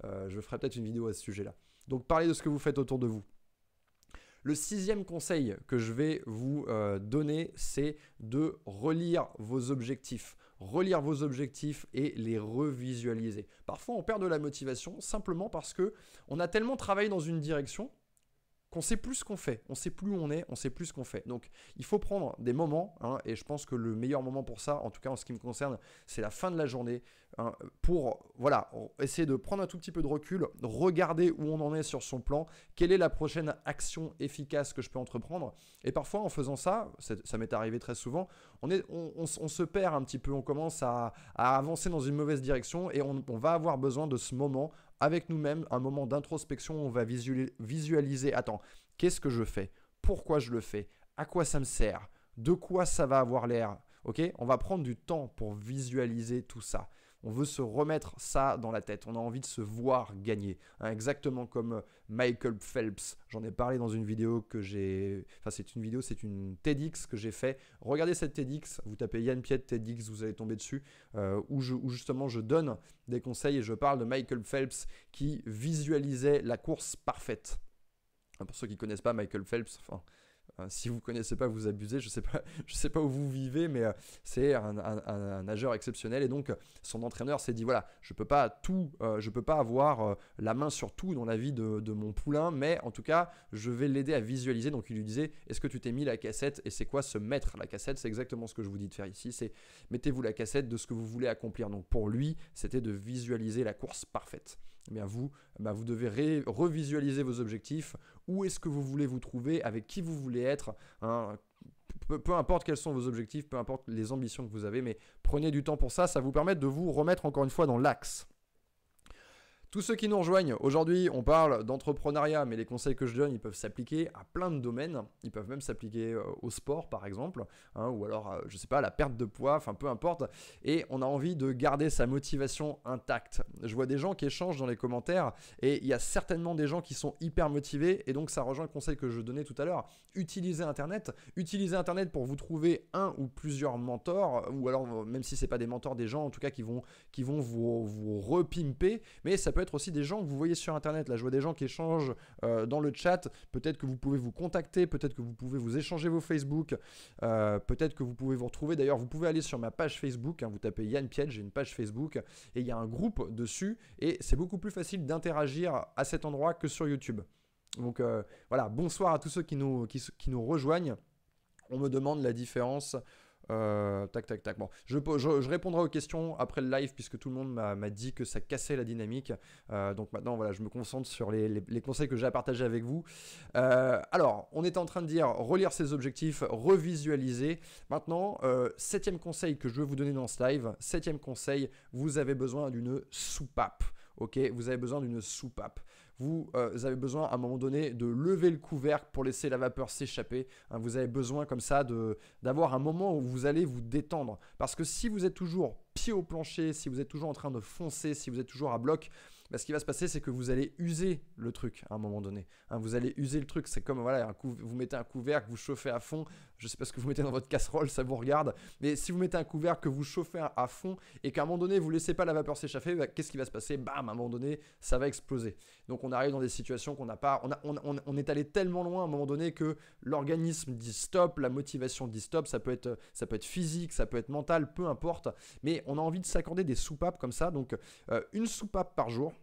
[0.03, 1.55] Euh, je ferai peut-être une vidéo à ce sujet-là.
[1.87, 3.23] Donc, parlez de ce que vous faites autour de vous.
[4.45, 11.01] Le sixième conseil que je vais vous euh, donner, c'est de relire vos objectifs relire
[11.01, 13.47] vos objectifs et les revisualiser.
[13.65, 15.93] Parfois, on perd de la motivation simplement parce que
[16.27, 17.89] on a tellement travaillé dans une direction
[18.73, 20.87] qu'on sait plus ce qu'on fait, on sait plus où on est, on sait plus
[20.87, 21.27] ce qu'on fait.
[21.27, 24.59] Donc il faut prendre des moments, hein, et je pense que le meilleur moment pour
[24.59, 27.03] ça, en tout cas en ce qui me concerne, c'est la fin de la journée,
[27.37, 31.61] hein, pour voilà, essayer de prendre un tout petit peu de recul, regarder où on
[31.61, 35.53] en est sur son plan, quelle est la prochaine action efficace que je peux entreprendre.
[35.83, 38.27] Et parfois en faisant ça, ça m'est arrivé très souvent,
[38.63, 42.41] on, est, on, se perd un petit peu, on commence à, avancer dans une mauvaise
[42.41, 44.71] direction et on, on va avoir besoin de ce moment
[45.03, 48.61] avec nous-mêmes, un moment d'introspection, on va visualiser, attends,
[48.97, 49.71] qu'est-ce que je fais?
[50.01, 50.87] Pourquoi je le fais?
[51.17, 52.07] À quoi ça me sert?
[52.37, 53.77] De quoi ça va avoir l'air?
[54.05, 54.21] Ok?
[54.37, 56.89] On va prendre du temps pour visualiser tout ça.
[57.23, 59.05] On veut se remettre ça dans la tête.
[59.07, 60.57] On a envie de se voir gagner.
[60.79, 63.17] Hein, exactement comme euh, Michael Phelps.
[63.29, 65.25] J'en ai parlé dans une vidéo que j'ai.
[65.39, 67.57] Enfin, c'est une vidéo, c'est une TEDx que j'ai fait.
[67.81, 68.81] Regardez cette TEDx.
[68.85, 70.83] Vous tapez Yann Piet TEDx, vous allez tomber dessus.
[71.15, 76.41] Euh, où, justement je donne des conseils et je parle de Michael Phelps qui visualisait
[76.41, 77.59] la course parfaite.
[78.39, 80.01] Pour ceux qui connaissent pas Michael Phelps, enfin,
[80.69, 81.99] Si vous ne connaissez pas, vous abusez.
[81.99, 85.73] Je ne sais, pas, je sais pas où vous vivez, mais euh, c'est un, nageur
[85.73, 86.23] exceptionnel.
[86.23, 89.41] Et donc, son entraîneur s'est dit voilà, je ne peux pas tout, euh, je peux
[89.41, 92.79] pas avoir euh, la main sur tout dans la vie de, de, mon poulain, mais
[92.81, 94.71] en tout cas, je vais l'aider à visualiser.
[94.71, 97.17] Donc, il lui disait est-ce que tu t'es mis la cassette Et c'est quoi se
[97.17, 97.57] mettre?
[97.57, 99.51] La cassette C'est exactement ce que je vous dis de faire ici c'est
[99.91, 101.69] mettez-vous la cassette de ce que vous voulez accomplir.
[101.69, 104.57] Donc, pour lui, c'était de visualiser la course parfaite.
[104.89, 107.95] Eh bien vous, bah, vous devez revisualiser vos objectifs.
[108.27, 109.63] Où est-ce que vous voulez vous trouver?
[109.63, 110.75] Avec qui vous voulez être?
[111.01, 111.37] Hein.
[112.07, 115.51] peu, importe quels sont vos objectifs, peu importe les ambitions que vous avez, mais prenez
[115.51, 116.07] du temps pour ça.
[116.07, 118.27] Ça vous permet de vous remettre encore une fois dans l'axe.
[119.73, 123.33] Tous ceux qui nous rejoignent, aujourd'hui on parle d'entrepreneuriat, mais les conseils que je donne,
[123.33, 125.01] ils peuvent s'appliquer à plein de domaines.
[125.23, 128.67] Ils peuvent même s'appliquer euh, au sport par exemple, hein, ou alors, euh, je sais
[128.67, 130.25] pas, à la perte de poids, enfin peu importe.
[130.63, 133.41] Et on a envie de garder sa motivation intacte.
[133.63, 136.67] Je vois des gens qui échangent dans les commentaires, et il y a certainement des
[136.67, 139.55] gens qui sont hyper motivés, et donc ça rejoint le conseil que je donnais tout
[139.57, 139.87] à l'heure.
[140.13, 145.35] Utilisez Internet, utilisez Internet pour vous trouver un ou plusieurs mentors, ou alors même si
[145.35, 148.21] c'est pas des mentors, des gens en tout cas qui vont, qui vont vous, vous
[148.21, 151.09] repimper, mais ça peut aussi des gens que vous voyez sur Internet.
[151.09, 153.27] Là, je vois des gens qui échangent euh, dans le chat.
[153.51, 156.75] Peut-être que vous pouvez vous contacter, peut-être que vous pouvez vous échanger vos Facebook,
[157.23, 158.75] euh, peut-être que vous pouvez vous retrouver.
[158.75, 160.43] D'ailleurs, vous pouvez aller sur ma page Facebook.
[160.43, 162.17] Hein, vous tapez Yann Pied, j'ai une page Facebook
[162.55, 163.77] et il y a un groupe dessus.
[163.99, 167.21] Et c'est beaucoup plus facile d'interagir à cet endroit que sur YouTube.
[167.77, 170.95] Donc euh, voilà, bonsoir à tous ceux qui nous, qui nous rejoignent.
[171.69, 172.95] On me demande la différence
[173.51, 174.57] euh, tac, tac, tac.
[174.57, 178.13] Bon, je, je, répondrai aux questions après le live puisque tout le monde m'a dit
[178.13, 179.33] que ça cassait la dynamique.
[179.71, 182.83] Euh, donc maintenant, voilà, je me concentre sur les, conseils que j'ai à partager avec
[182.83, 183.03] vous.
[183.55, 187.59] Euh, alors, on était en train de dire relire ses objectifs, revisualiser.
[187.89, 188.39] Maintenant,
[188.77, 190.75] septième conseil que je veux vous donner dans ce live.
[190.79, 193.83] Septième conseil, vous avez besoin d'une soupape.
[194.17, 195.79] Ok, vous avez besoin d'une soupape
[196.19, 199.57] vous, euh, avez besoin à un moment donné de lever le couvercle pour laisser la
[199.57, 200.47] vapeur s'échapper.
[200.69, 200.77] Hein.
[200.79, 201.85] vous avez besoin comme ça
[202.41, 204.39] d'avoir un moment où vous allez vous détendre.
[204.57, 207.51] Parce que si vous êtes toujours pied au plancher, si vous êtes toujours en train
[207.51, 209.09] de foncer, si vous êtes toujours à bloc,
[209.51, 211.97] bah, ce qui va se passer, c'est que vous allez user le truc à un
[211.97, 212.47] moment donné.
[212.69, 212.79] Hein.
[212.79, 213.67] vous allez user le truc.
[213.67, 216.25] C'est comme voilà, vous mettez un couvercle, vous chauffez à fond.
[216.57, 218.55] Je sais pas ce que vous mettez dans votre casserole, ça vous regarde.
[218.81, 221.57] Mais si vous mettez un couvercle que vous chauffez à, fond et qu'à un moment
[221.57, 223.77] donné vous laissez pas la vapeur s'échapper, bah, qu'est-ce qui va se passer?
[223.77, 225.55] Bam, à un moment donné, ça va exploser.
[225.87, 227.41] Donc on arrive dans des situations qu'on n'a pas.
[227.63, 227.75] On,
[228.05, 232.07] on, est allé tellement loin à un moment donné que l'organisme dit stop, la motivation
[232.07, 232.47] dit stop.
[232.47, 235.27] Ça peut être, ça peut être physique, ça peut être mental, peu importe.
[235.63, 237.51] Mais on a envie de s'accorder des soupapes comme ça.
[237.51, 237.75] Donc
[238.09, 239.33] euh, une soupape par jour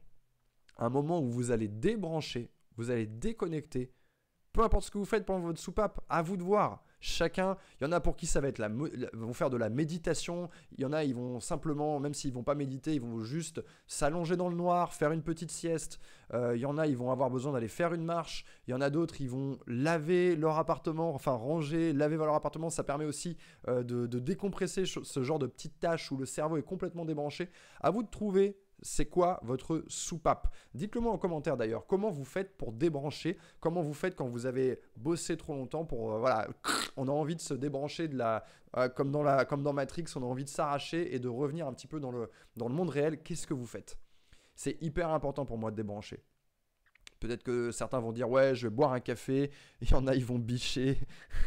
[0.81, 3.93] un moment où vous allez débrancher, vous allez déconnecter.
[4.53, 6.83] Peu importe ce que vous faites pendant votre soupape, à vous de voir.
[7.03, 9.71] Chacun, il y en a pour qui ça va être la, vont faire de la
[9.71, 13.21] méditation, il y en a ils vont simplement, même s'ils vont pas méditer, ils vont
[13.21, 15.99] juste s'allonger dans le noir, faire une petite sieste.
[16.35, 18.45] Euh, il y en a ils vont avoir besoin d'aller faire une marche.
[18.67, 22.69] Il y en a d'autres ils vont laver leur appartement, enfin ranger, laver leur appartement.
[22.69, 23.39] Ça permet aussi
[23.69, 27.49] euh, de, de décompresser ce genre de petites tâches où le cerveau est complètement débranché.
[27.81, 30.55] À vous de trouver c'est quoi votre soupape?
[30.75, 31.87] Dites-le moi en commentaire d'ailleurs.
[31.87, 33.39] Comment vous faites pour débrancher?
[33.61, 36.49] Comment vous faites quand vous avez bossé trop longtemps pour euh, voilà,
[36.97, 38.45] on a envie de se débrancher de la
[38.77, 41.73] euh, comme dans la comme Matrix, on a envie de s'arracher et de revenir un
[41.73, 43.23] petit peu dans le dans le monde réel.
[43.23, 43.99] Qu'est-ce que vous faites?
[44.55, 46.23] C'est hyper important pour moi de débrancher.
[47.19, 49.51] Peut-être que certains vont dire ouais, je vais boire un café.
[49.81, 50.99] Il y en a, ils vont bicher.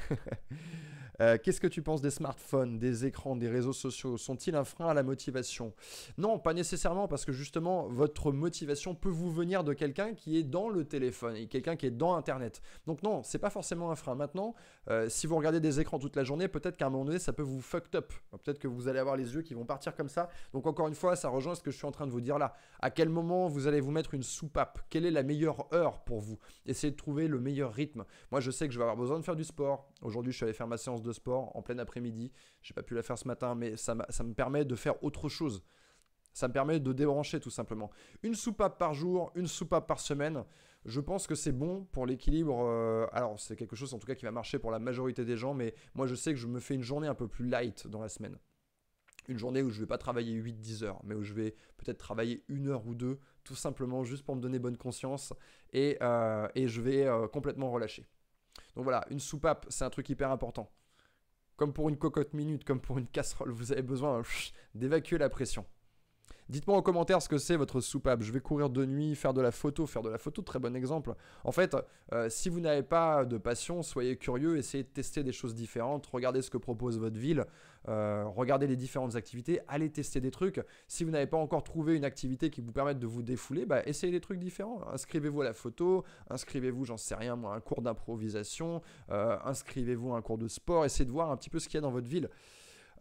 [1.21, 4.17] Euh, qu'est-ce que tu penses des smartphones, des écrans, des réseaux sociaux?
[4.17, 5.73] Sont-ils un frein à la motivation?
[6.17, 10.43] Non, pas nécessairement, parce que justement, votre motivation peut vous venir de quelqu'un qui est
[10.43, 12.61] dans le téléphone et quelqu'un qui est dans Internet.
[12.87, 14.15] Donc non, c'est pas forcément un frein.
[14.15, 14.55] Maintenant,
[14.89, 17.33] euh, si vous regardez des écrans toute la journée, peut-être qu'à un moment donné, ça
[17.33, 18.13] peut vous fucked up.
[18.31, 20.29] Peut-être que vous allez avoir les yeux qui vont partir comme ça.
[20.51, 22.37] Donc encore une fois, ça rejoint ce que je suis en train de vous dire
[22.37, 22.55] là.
[22.81, 24.79] À quel moment vous allez vous mettre une soupape?
[24.89, 26.39] Quelle est la meilleure heure pour vous?
[26.65, 28.05] Essayez de trouver le meilleur rythme.
[28.31, 29.89] Moi, je sais que je vais avoir besoin de faire du sport.
[30.01, 32.31] Aujourd'hui, je suis allé faire ma séance de sport en plein après-midi.
[32.61, 35.63] J'ai pas pu la faire ce matin, mais ça, me permet de faire autre chose.
[36.33, 37.91] Ça me permet de débrancher tout simplement.
[38.23, 40.43] Une soupape par jour, une soupape par semaine.
[40.85, 42.65] Je pense que c'est bon pour l'équilibre.
[42.65, 45.37] Euh, alors, c'est quelque chose en tout cas qui va marcher pour la majorité des
[45.37, 47.87] gens, mais moi je sais que je me fais une journée un peu plus light
[47.87, 48.37] dans la semaine.
[49.27, 52.43] Une journée où je vais pas travailler 8-10 heures, mais où je vais peut-être travailler
[52.49, 55.33] une heure ou deux, tout simplement juste pour me donner bonne conscience,
[55.71, 58.05] et, euh, et je vais euh, complètement relâcher.
[58.75, 60.69] Donc voilà, une soupape, c'est un truc hyper important.
[61.63, 64.21] Comme pour une cocotte minute, comme pour une casserole, vous avez besoin
[64.75, 65.65] d'évacuer la pression.
[66.49, 68.21] Dites-moi en commentaire ce que c'est votre soupape.
[68.21, 70.75] Je vais courir de nuit, faire de la photo, faire de la photo, très bon
[70.75, 71.13] exemple.
[71.43, 71.75] En fait,
[72.13, 76.05] euh, si vous n'avez pas de passion, soyez curieux, essayez de tester des choses différentes,
[76.07, 77.45] regardez ce que propose votre ville,
[77.87, 80.61] euh, regardez les différentes activités, allez tester des trucs.
[80.87, 83.81] Si vous n'avez pas encore trouvé une activité qui vous permette de vous défouler, bah,
[83.85, 84.81] essayez des trucs différents.
[84.91, 90.17] Inscrivez-vous à la photo, inscrivez-vous, j'en sais rien moi, un cours d'improvisation, euh, inscrivez-vous à
[90.17, 91.91] un cours de sport, essayez de voir un petit peu ce qu'il y a dans
[91.91, 92.29] votre ville.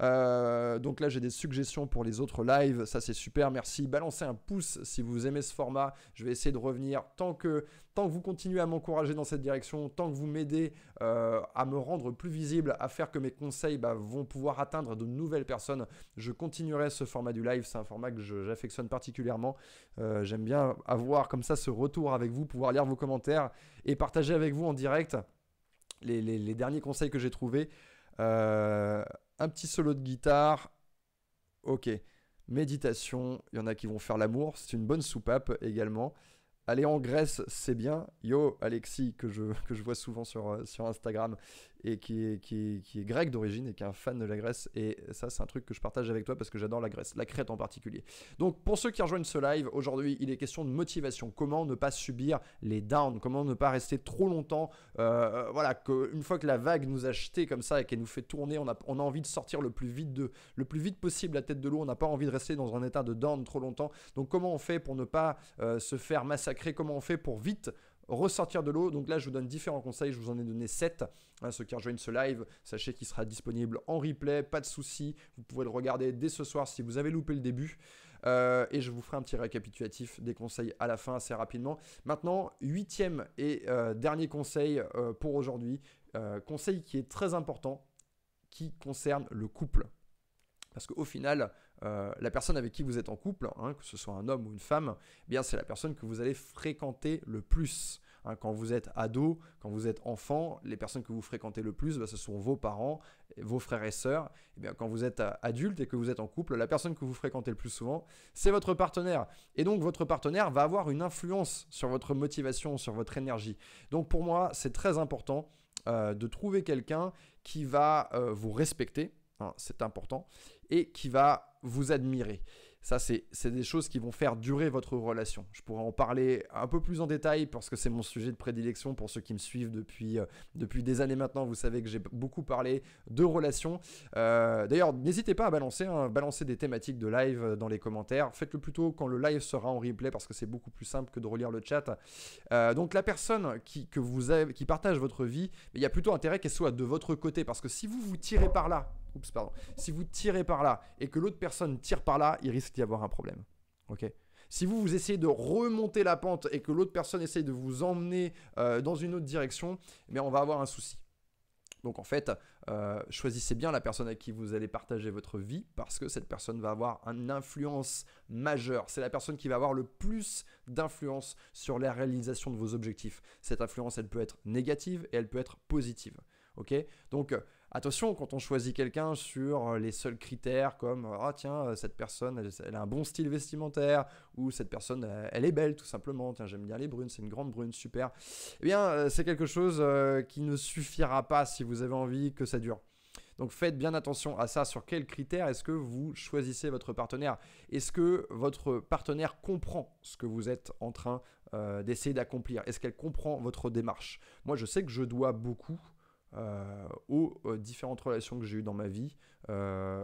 [0.00, 2.85] Euh, donc là, j'ai des suggestions pour les autres lives.
[2.85, 3.50] Ça, c'est super.
[3.50, 3.87] Merci.
[3.87, 5.94] Balancez un pouce si vous aimez ce format.
[6.14, 9.42] Je vais essayer de revenir tant que, tant que vous continuez à m'encourager dans cette
[9.42, 13.31] direction, tant que vous m'aidez euh, à me rendre plus visible, à faire que mes
[13.31, 15.87] conseils bah, vont pouvoir atteindre de nouvelles personnes.
[16.16, 17.64] Je continuerai ce format du live.
[17.64, 19.57] C'est un format que j'affectionne particulièrement.
[19.98, 23.50] Euh, j'aime bien avoir comme ça ce retour avec vous, pouvoir lire vos commentaires
[23.85, 25.16] et partager avec vous en direct
[26.02, 27.68] les, derniers conseils que j'ai trouvés.
[29.42, 30.72] Un petit solo de guitare.
[31.64, 31.90] Ok.
[32.48, 33.42] Méditation.
[33.52, 34.57] Il y en a qui vont faire l'amour.
[34.57, 36.14] C'est une bonne soupape également.
[36.68, 38.07] Aller en Grèce, c'est bien.
[38.22, 39.42] Yo, Alexis, que je,
[39.83, 41.37] vois souvent sur, euh, sur Instagram,
[41.84, 44.68] et qui est, grec d'origine et qui est un fan de la Grèce.
[44.74, 47.14] Et ça, c'est un truc que je partage avec toi parce que j'adore la Grèce,
[47.16, 48.04] la Crète en particulier.
[48.38, 51.30] Donc, pour ceux qui rejoignent ce live, aujourd'hui, il est question de motivation.
[51.30, 53.20] Comment ne pas subir les downs?
[53.20, 57.12] Comment ne pas rester trop longtemps euh, Voilà, qu'une fois que la vague nous a
[57.12, 59.88] jeté comme ça et qu'elle nous fait tourner, on a, envie de sortir le plus
[59.88, 61.80] vite, de, le plus vite possible la tête de l'eau.
[61.80, 63.90] On n'a pas envie de rester dans un état de down trop longtemps.
[64.14, 66.74] Donc, comment on fait pour ne pas euh, se faire massacrer?
[66.74, 67.70] Comment on fait pour vite
[68.08, 68.90] ressortir de l'eau.
[68.90, 70.12] Donc là, je vous donne différents conseils.
[70.12, 71.04] Je vous en ai donné 7.
[71.42, 74.42] Hein, ceux qui rejoignent ce live, sachez qu'il sera disponible en replay.
[74.42, 75.16] Pas de souci.
[75.36, 77.78] Vous pouvez le regarder dès ce soir si vous avez loupé le début.
[78.24, 81.78] Euh, et je vous ferai un petit récapitulatif des conseils à la fin assez rapidement.
[82.04, 85.80] Maintenant, huitième et euh, dernier conseil euh, pour aujourd'hui.
[86.46, 87.86] conseil qui est très important,
[88.50, 89.86] qui concerne le couple.
[90.74, 93.96] Parce qu'au final, euh, la personne avec qui vous êtes en couple, hein, que ce
[93.96, 94.94] soit un homme ou une femme,
[95.26, 98.00] eh bien c'est la personne que vous allez fréquenter le plus.
[98.24, 98.36] Hein.
[98.36, 101.98] quand vous êtes ado, quand vous êtes enfant, les personnes que vous fréquentez le plus,
[101.98, 103.00] bah, ce sont vos parents,
[103.36, 104.30] vos frères et sœurs.
[104.56, 106.94] Eh bien quand vous êtes euh, adulte et que vous êtes en couple, la personne
[106.94, 109.26] que vous fréquentez le plus souvent, c'est votre partenaire.
[109.56, 113.56] Et donc votre partenaire va avoir une influence sur votre motivation, sur votre énergie.
[113.90, 115.50] Donc pour moi, c'est très important
[115.88, 119.12] euh, de trouver quelqu'un qui va vous respecter
[119.42, 120.26] Hein, c'est important,
[120.70, 122.42] et qui va vous admirer.
[122.83, 125.46] Ça, c'est des choses qui vont faire durer votre relation.
[125.52, 128.37] Je pourrais en parler un peu plus en détail parce que c'est mon sujet de
[128.37, 130.26] prédilection pour ceux qui me suivent depuis, euh,
[130.57, 131.46] des années maintenant.
[131.46, 133.78] Vous savez que j'ai beaucoup parlé de relations.
[134.16, 138.35] Euh, d'ailleurs, n'hésitez pas à balancer, hein, balancer des thématiques de live dans les commentaires.
[138.35, 141.20] Faites-le plutôt quand le live sera en replay parce que c'est beaucoup plus simple que
[141.20, 141.96] de relire le chat.
[142.52, 143.87] Euh, donc la personne qui
[144.66, 147.68] partage votre vie, il y a plutôt intérêt qu'elle soit de votre côté parce que
[147.68, 149.53] si vous vous tirez par là, Oups, pardon.
[149.77, 152.83] Si vous tirez par là et que l'autre personne tire par là, il risque d'y
[152.83, 153.44] avoir un problème.
[153.88, 154.11] Ok
[154.53, 157.83] si vous, vous essayez de remonter la pente et que l'autre personne essaye de vous
[157.83, 159.79] emmener euh, dans une autre direction,
[160.14, 160.98] eh on va avoir un souci.
[161.83, 162.31] Donc en fait,
[162.68, 166.29] euh, choisissez bien la personne avec qui vous allez partager votre vie parce que cette
[166.29, 168.85] personne va avoir une influence majeure.
[168.88, 173.22] C'est la personne qui va avoir le plus d'influence sur la réalisation de vos objectifs.
[173.40, 176.20] Cette influence, elle peut être négative et elle peut être positive.
[176.57, 176.75] Ok
[177.11, 177.35] Donc
[177.74, 181.96] Attention, quand on choisit quelqu'un sur euh, les seuls critères comme ah tiens euh, cette
[181.96, 184.04] personne elle, a un bon style vestimentaire
[184.37, 187.30] ou cette personne elle est belle tout simplement tiens j'aime bien les brunes c'est une
[187.30, 188.11] grande brune super
[188.61, 189.82] eh bien c'est quelque chose
[190.28, 192.78] qui ne suffira pas si vous avez envie que ça dure.
[193.38, 194.66] Donc faites bien attention à ça.
[194.66, 197.38] Sur quels critères est-ce que vous choisissez votre partenaire?
[197.70, 201.22] Est-ce que votre partenaire comprend ce que vous êtes en train
[201.85, 202.62] d'essayer d'accomplir?
[202.66, 204.20] Est-ce qu'elle comprend votre démarche?
[204.44, 205.80] Moi, je sais que je dois beaucoup
[206.34, 209.14] euh, aux euh, différentes relations que j'ai eues dans ma vie.
[209.50, 210.02] Euh,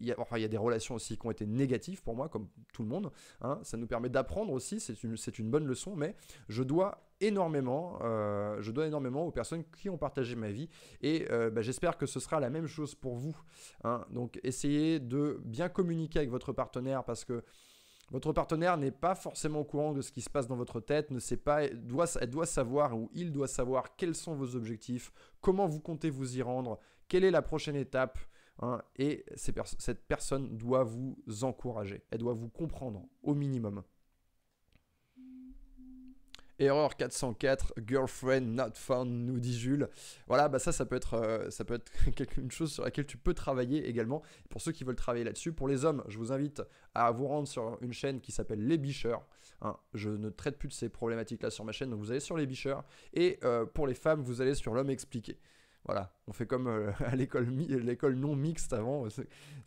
[0.00, 2.88] il y a, des relations aussi qui ont été négatives pour moi, comme tout le
[2.88, 3.10] monde.
[3.40, 3.58] Hein.
[3.64, 6.14] Ça nous permet d'apprendre aussi, c'est une, une, bonne leçon, mais
[6.48, 7.98] je dois énormément,
[8.60, 10.68] je dois énormément aux personnes qui ont partagé ma vie.
[11.00, 13.36] Et bah, j'espère que ce sera la même chose pour vous.
[13.82, 14.04] Hein.
[14.10, 17.42] Donc essayez de bien communiquer avec votre partenaire parce que
[18.10, 21.10] votre partenaire n'est pas forcément au courant de ce qui se passe dans votre tête,
[21.10, 25.66] ne sait pas, elle doit savoir ou il doit savoir quels sont vos objectifs, comment
[25.66, 28.18] vous comptez vous y rendre, quelle est la prochaine étape.
[28.60, 33.82] Hein, et cette personne doit vous encourager, elle doit vous comprendre au minimum.
[36.58, 39.88] Erreur 404, girlfriend not found, nous dit Jules.
[40.28, 41.48] Voilà, bah ça, ça peut être, euh,
[42.14, 44.22] quelque chose sur laquelle tu peux travailler également.
[44.50, 46.62] Pour ceux qui veulent travailler là-dessus, pour les hommes, je vous invite
[46.94, 49.26] à vous rendre sur une chaîne qui s'appelle Les Bicheurs.
[49.62, 49.76] Hein.
[49.94, 52.46] je ne traite plus de ces problématiques-là sur ma chaîne, donc vous allez sur Les
[52.46, 52.84] Bicheurs.
[53.14, 55.38] Et euh, pour les femmes, vous allez sur L'Homme Expliqué.
[55.86, 59.08] Voilà, on fait comme euh, à l'école, l'école non mixte avant.
[59.10, 59.24] Ça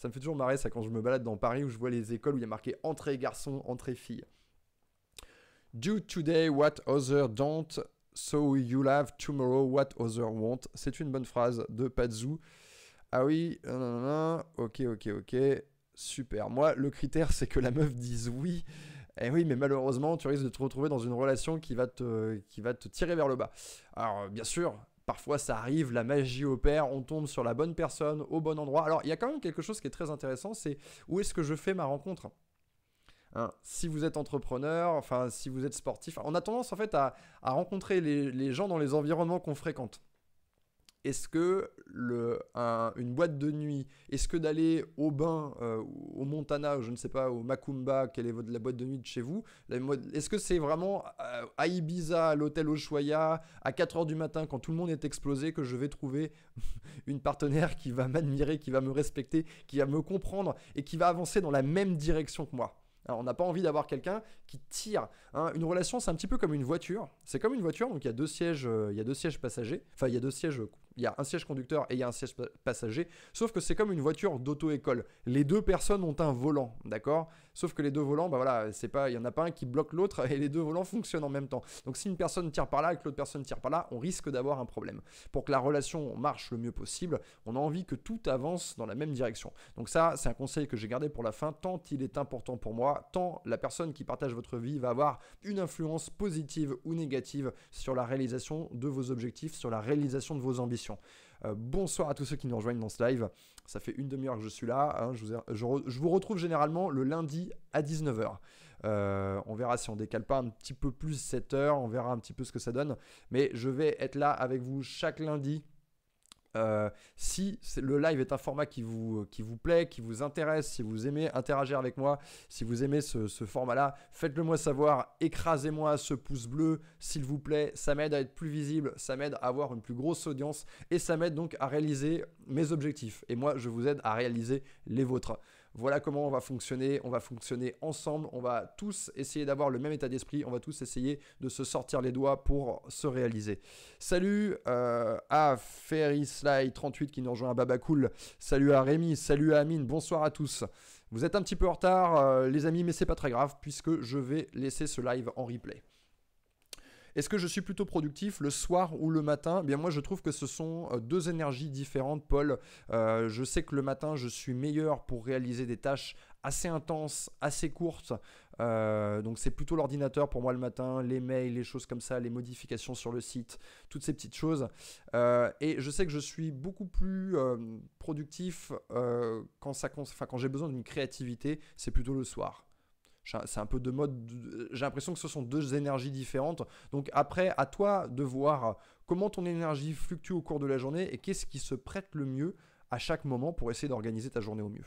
[0.07, 2.13] me fait toujours marrer ça quand je me balade dans Paris où je vois les
[2.13, 4.23] écoles où il y a marqué entrée garçon, entrée fille.
[5.79, 7.79] Do today what other don't,
[8.11, 10.67] so you'll have tomorrow what other won't.
[10.73, 12.39] C'est une bonne phrase de Pazou.
[13.11, 13.59] Ah oui,
[14.57, 15.35] ok, ok, ok,
[15.93, 16.49] super.
[16.49, 18.65] Moi, le critère, c'est que la meuf dise oui.
[19.21, 22.37] Eh oui, mais malheureusement, tu risques de te retrouver dans une relation qui va te,
[22.49, 23.51] qui va te tirer vers le bas.
[23.95, 28.21] Alors, bien sûr, parfois ça arrive, la magie opère, on tombe sur la bonne personne,
[28.29, 28.83] au bon endroit.
[28.83, 31.35] Alors, il y a quand même quelque chose qui est très intéressant, c'est où est-ce
[31.35, 32.31] que je fais ma rencontre?
[33.35, 36.93] Hein, si vous êtes entrepreneur, enfin si vous êtes sportif, on a tendance en fait
[36.95, 40.01] à, rencontrer les gens dans les environnements qu'on fréquente.
[41.07, 42.37] Est-ce que le,
[42.97, 45.81] une boîte de nuit, est-ce que d'aller au bain, euh,
[46.13, 48.83] au Montana, ou je ne sais pas, au Macumba, quelle est votre, la boîte de
[48.83, 53.71] nuit de chez vous Est-ce que c'est vraiment euh, à Ibiza, à l'hôtel Ushuaia, à
[53.71, 56.33] 4h du matin, quand tout le monde est explosé, que je vais trouver
[57.07, 60.97] une partenaire qui va m'admirer, qui va me respecter, qui va me comprendre et qui
[60.97, 62.75] va avancer dans la même direction que moi?
[63.15, 65.07] On n'a pas envie d'avoir quelqu'un qui tire.
[65.33, 65.51] Hein.
[65.55, 67.09] Une relation, c'est un petit peu comme une voiture.
[67.23, 69.13] C'est comme une voiture, donc il y a deux sièges, euh, il y a deux
[69.13, 69.83] sièges passagers.
[69.93, 70.61] Enfin, il y a deux sièges
[70.97, 73.07] il y a un siège conducteur et il y a un siège passager.
[73.33, 75.05] Sauf que c'est comme une voiture d'auto-école.
[75.25, 77.29] Les deux personnes ont un volant, d'accord?
[77.53, 79.51] Sauf que les deux volants, bah voilà, c'est pas, il y en a pas un
[79.51, 81.63] qui bloque l'autre et les deux volants fonctionnent en même temps.
[81.85, 83.99] Donc si une personne tire par là et que l'autre personne tire par là, on
[83.99, 85.01] risque d'avoir un problème.
[85.31, 88.85] Pour que la relation marche le mieux possible, on a envie que tout avance dans
[88.85, 89.51] la même direction.
[89.75, 92.57] Donc ça, c'est un conseil que j'ai gardé pour la fin, tant il est important
[92.57, 96.93] pour moi, tant la personne qui partage votre vie va avoir une influence positive ou
[96.93, 100.86] négative sur la réalisation de vos objectifs, sur la réalisation de vos ambitions.
[101.45, 103.29] Euh, bonsoir à tous ceux qui nous rejoignent dans ce live.
[103.65, 104.95] Ça fait une demi-heure que je suis là.
[104.99, 105.13] Hein.
[105.13, 108.37] Je, vous retrouve généralement le lundi à 19h.
[108.85, 111.77] Euh, on verra si on décale pas un petit peu plus cette heure.
[111.77, 112.95] On verra un petit peu ce que ça donne.
[113.31, 115.63] Mais je vais être là avec vous chaque lundi
[116.55, 120.71] euh, si le live est un format qui vous, qui vous plaît, qui vous intéresse,
[120.71, 125.97] si vous aimez interagir avec moi, si vous aimez ce, format-là, faites-le moi savoir, écrasez-moi
[125.97, 129.47] ce pouce bleu, s'il vous plaît, ça m'aide à être plus visible, ça m'aide à
[129.47, 133.23] avoir une plus grosse audience et ça m'aide donc à réaliser mes objectifs.
[133.27, 135.39] Et moi, je vous aide à réaliser les vôtres.
[135.73, 136.99] Voilà comment on va fonctionner.
[137.03, 138.27] On va fonctionner ensemble.
[138.31, 140.43] On va tous essayer d'avoir le même état d'esprit.
[140.45, 143.61] On va tous essayer de se sortir les doigts pour se réaliser.
[143.99, 148.11] Salut euh, à FerrySly38 qui nous rejoint à Babacool.
[148.39, 149.15] Salut à Rémi.
[149.15, 149.85] Salut à Amine.
[149.85, 150.63] Bonsoir à tous.
[151.11, 153.55] Vous êtes un petit peu en retard, euh, les amis, mais c'est pas très grave
[153.61, 155.83] puisque je vais laisser ce live en replay.
[157.17, 159.61] Est-ce que je suis plutôt productif le soir ou le matin?
[159.63, 162.59] Eh Bien moi je trouve que ce sont euh, deux énergies différentes, Paul.
[162.91, 167.31] Euh, je sais que le matin je suis meilleur pour réaliser des tâches assez intenses,
[167.41, 168.13] assez courtes.
[168.59, 172.19] Euh, donc c'est plutôt l'ordinateur pour moi le matin, les mails, les choses comme ça,
[172.19, 173.57] les modifications sur le site,
[173.89, 174.67] toutes ces petites choses.
[175.15, 177.35] et je sais que je suis beaucoup plus
[177.97, 178.71] productif
[179.59, 179.73] quand,
[180.29, 182.67] quand j'ai besoin d'une créativité, c'est plutôt le soir.
[183.45, 184.15] C'est un peu de mode.
[184.71, 186.63] J'ai l'impression que ce sont deux énergies différentes.
[186.91, 191.13] Donc après, à toi de voir comment ton énergie fluctue au cours de la journée
[191.13, 192.55] et qu'est-ce qui se prête le mieux
[192.91, 194.85] à chaque moment pour essayer d'organiser ta journée au mieux.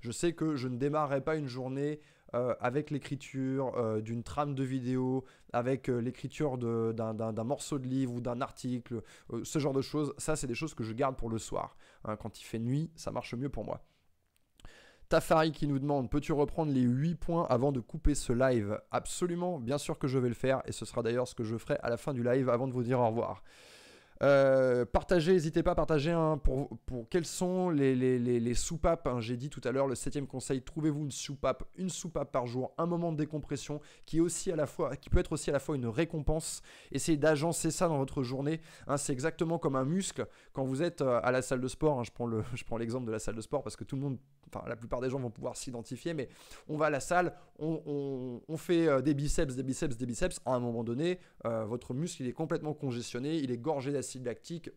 [0.00, 2.00] Je sais que je ne démarrerai pas une journée
[2.34, 8.14] euh, avec l'écriture euh, d'une trame de vidéo, avec euh, l'écriture d'un morceau de livre
[8.14, 9.02] ou d'un article,
[9.42, 10.14] ce genre de choses.
[10.18, 11.76] Ça, c'est des choses que je garde pour le soir.
[12.04, 13.84] Hein, quand il fait nuit, ça marche mieux pour moi.
[15.12, 18.80] Tafari qui nous demande Peux-tu reprendre les 8 points avant de couper ce live?
[18.90, 21.58] Absolument, bien sûr que je vais le faire et ce sera d'ailleurs ce que je
[21.58, 23.42] ferai à la fin du live avant de vous dire au revoir.
[24.22, 26.68] Euh, partagez, n'hésitez pas à partager hein, pour,
[27.10, 29.06] quelles sont les, soupapes.
[29.06, 29.20] Hein.
[29.20, 32.72] J'ai dit tout à l'heure le septième conseil, trouvez-vous une soupape, une soupape par jour,
[32.78, 35.52] un moment de décompression qui, est aussi à la fois, qui peut être aussi à
[35.52, 36.62] la fois une récompense.
[36.92, 38.60] Essayez d'agencer ça dans votre journée.
[38.86, 38.96] Hein.
[38.96, 40.26] C'est exactement comme un muscle.
[40.52, 42.04] Quand vous êtes euh, à la salle de sport,
[42.54, 44.18] je prends l'exemple de la salle de sport parce que tout le monde
[44.54, 46.28] enfin la plupart des gens vont pouvoir s'identifier, mais
[46.68, 50.40] on va à la salle, on, fait euh, des biceps, des biceps, des biceps.
[50.44, 54.11] À un moment donné, votre muscle il est complètement congestionné, il est gorgé d'acide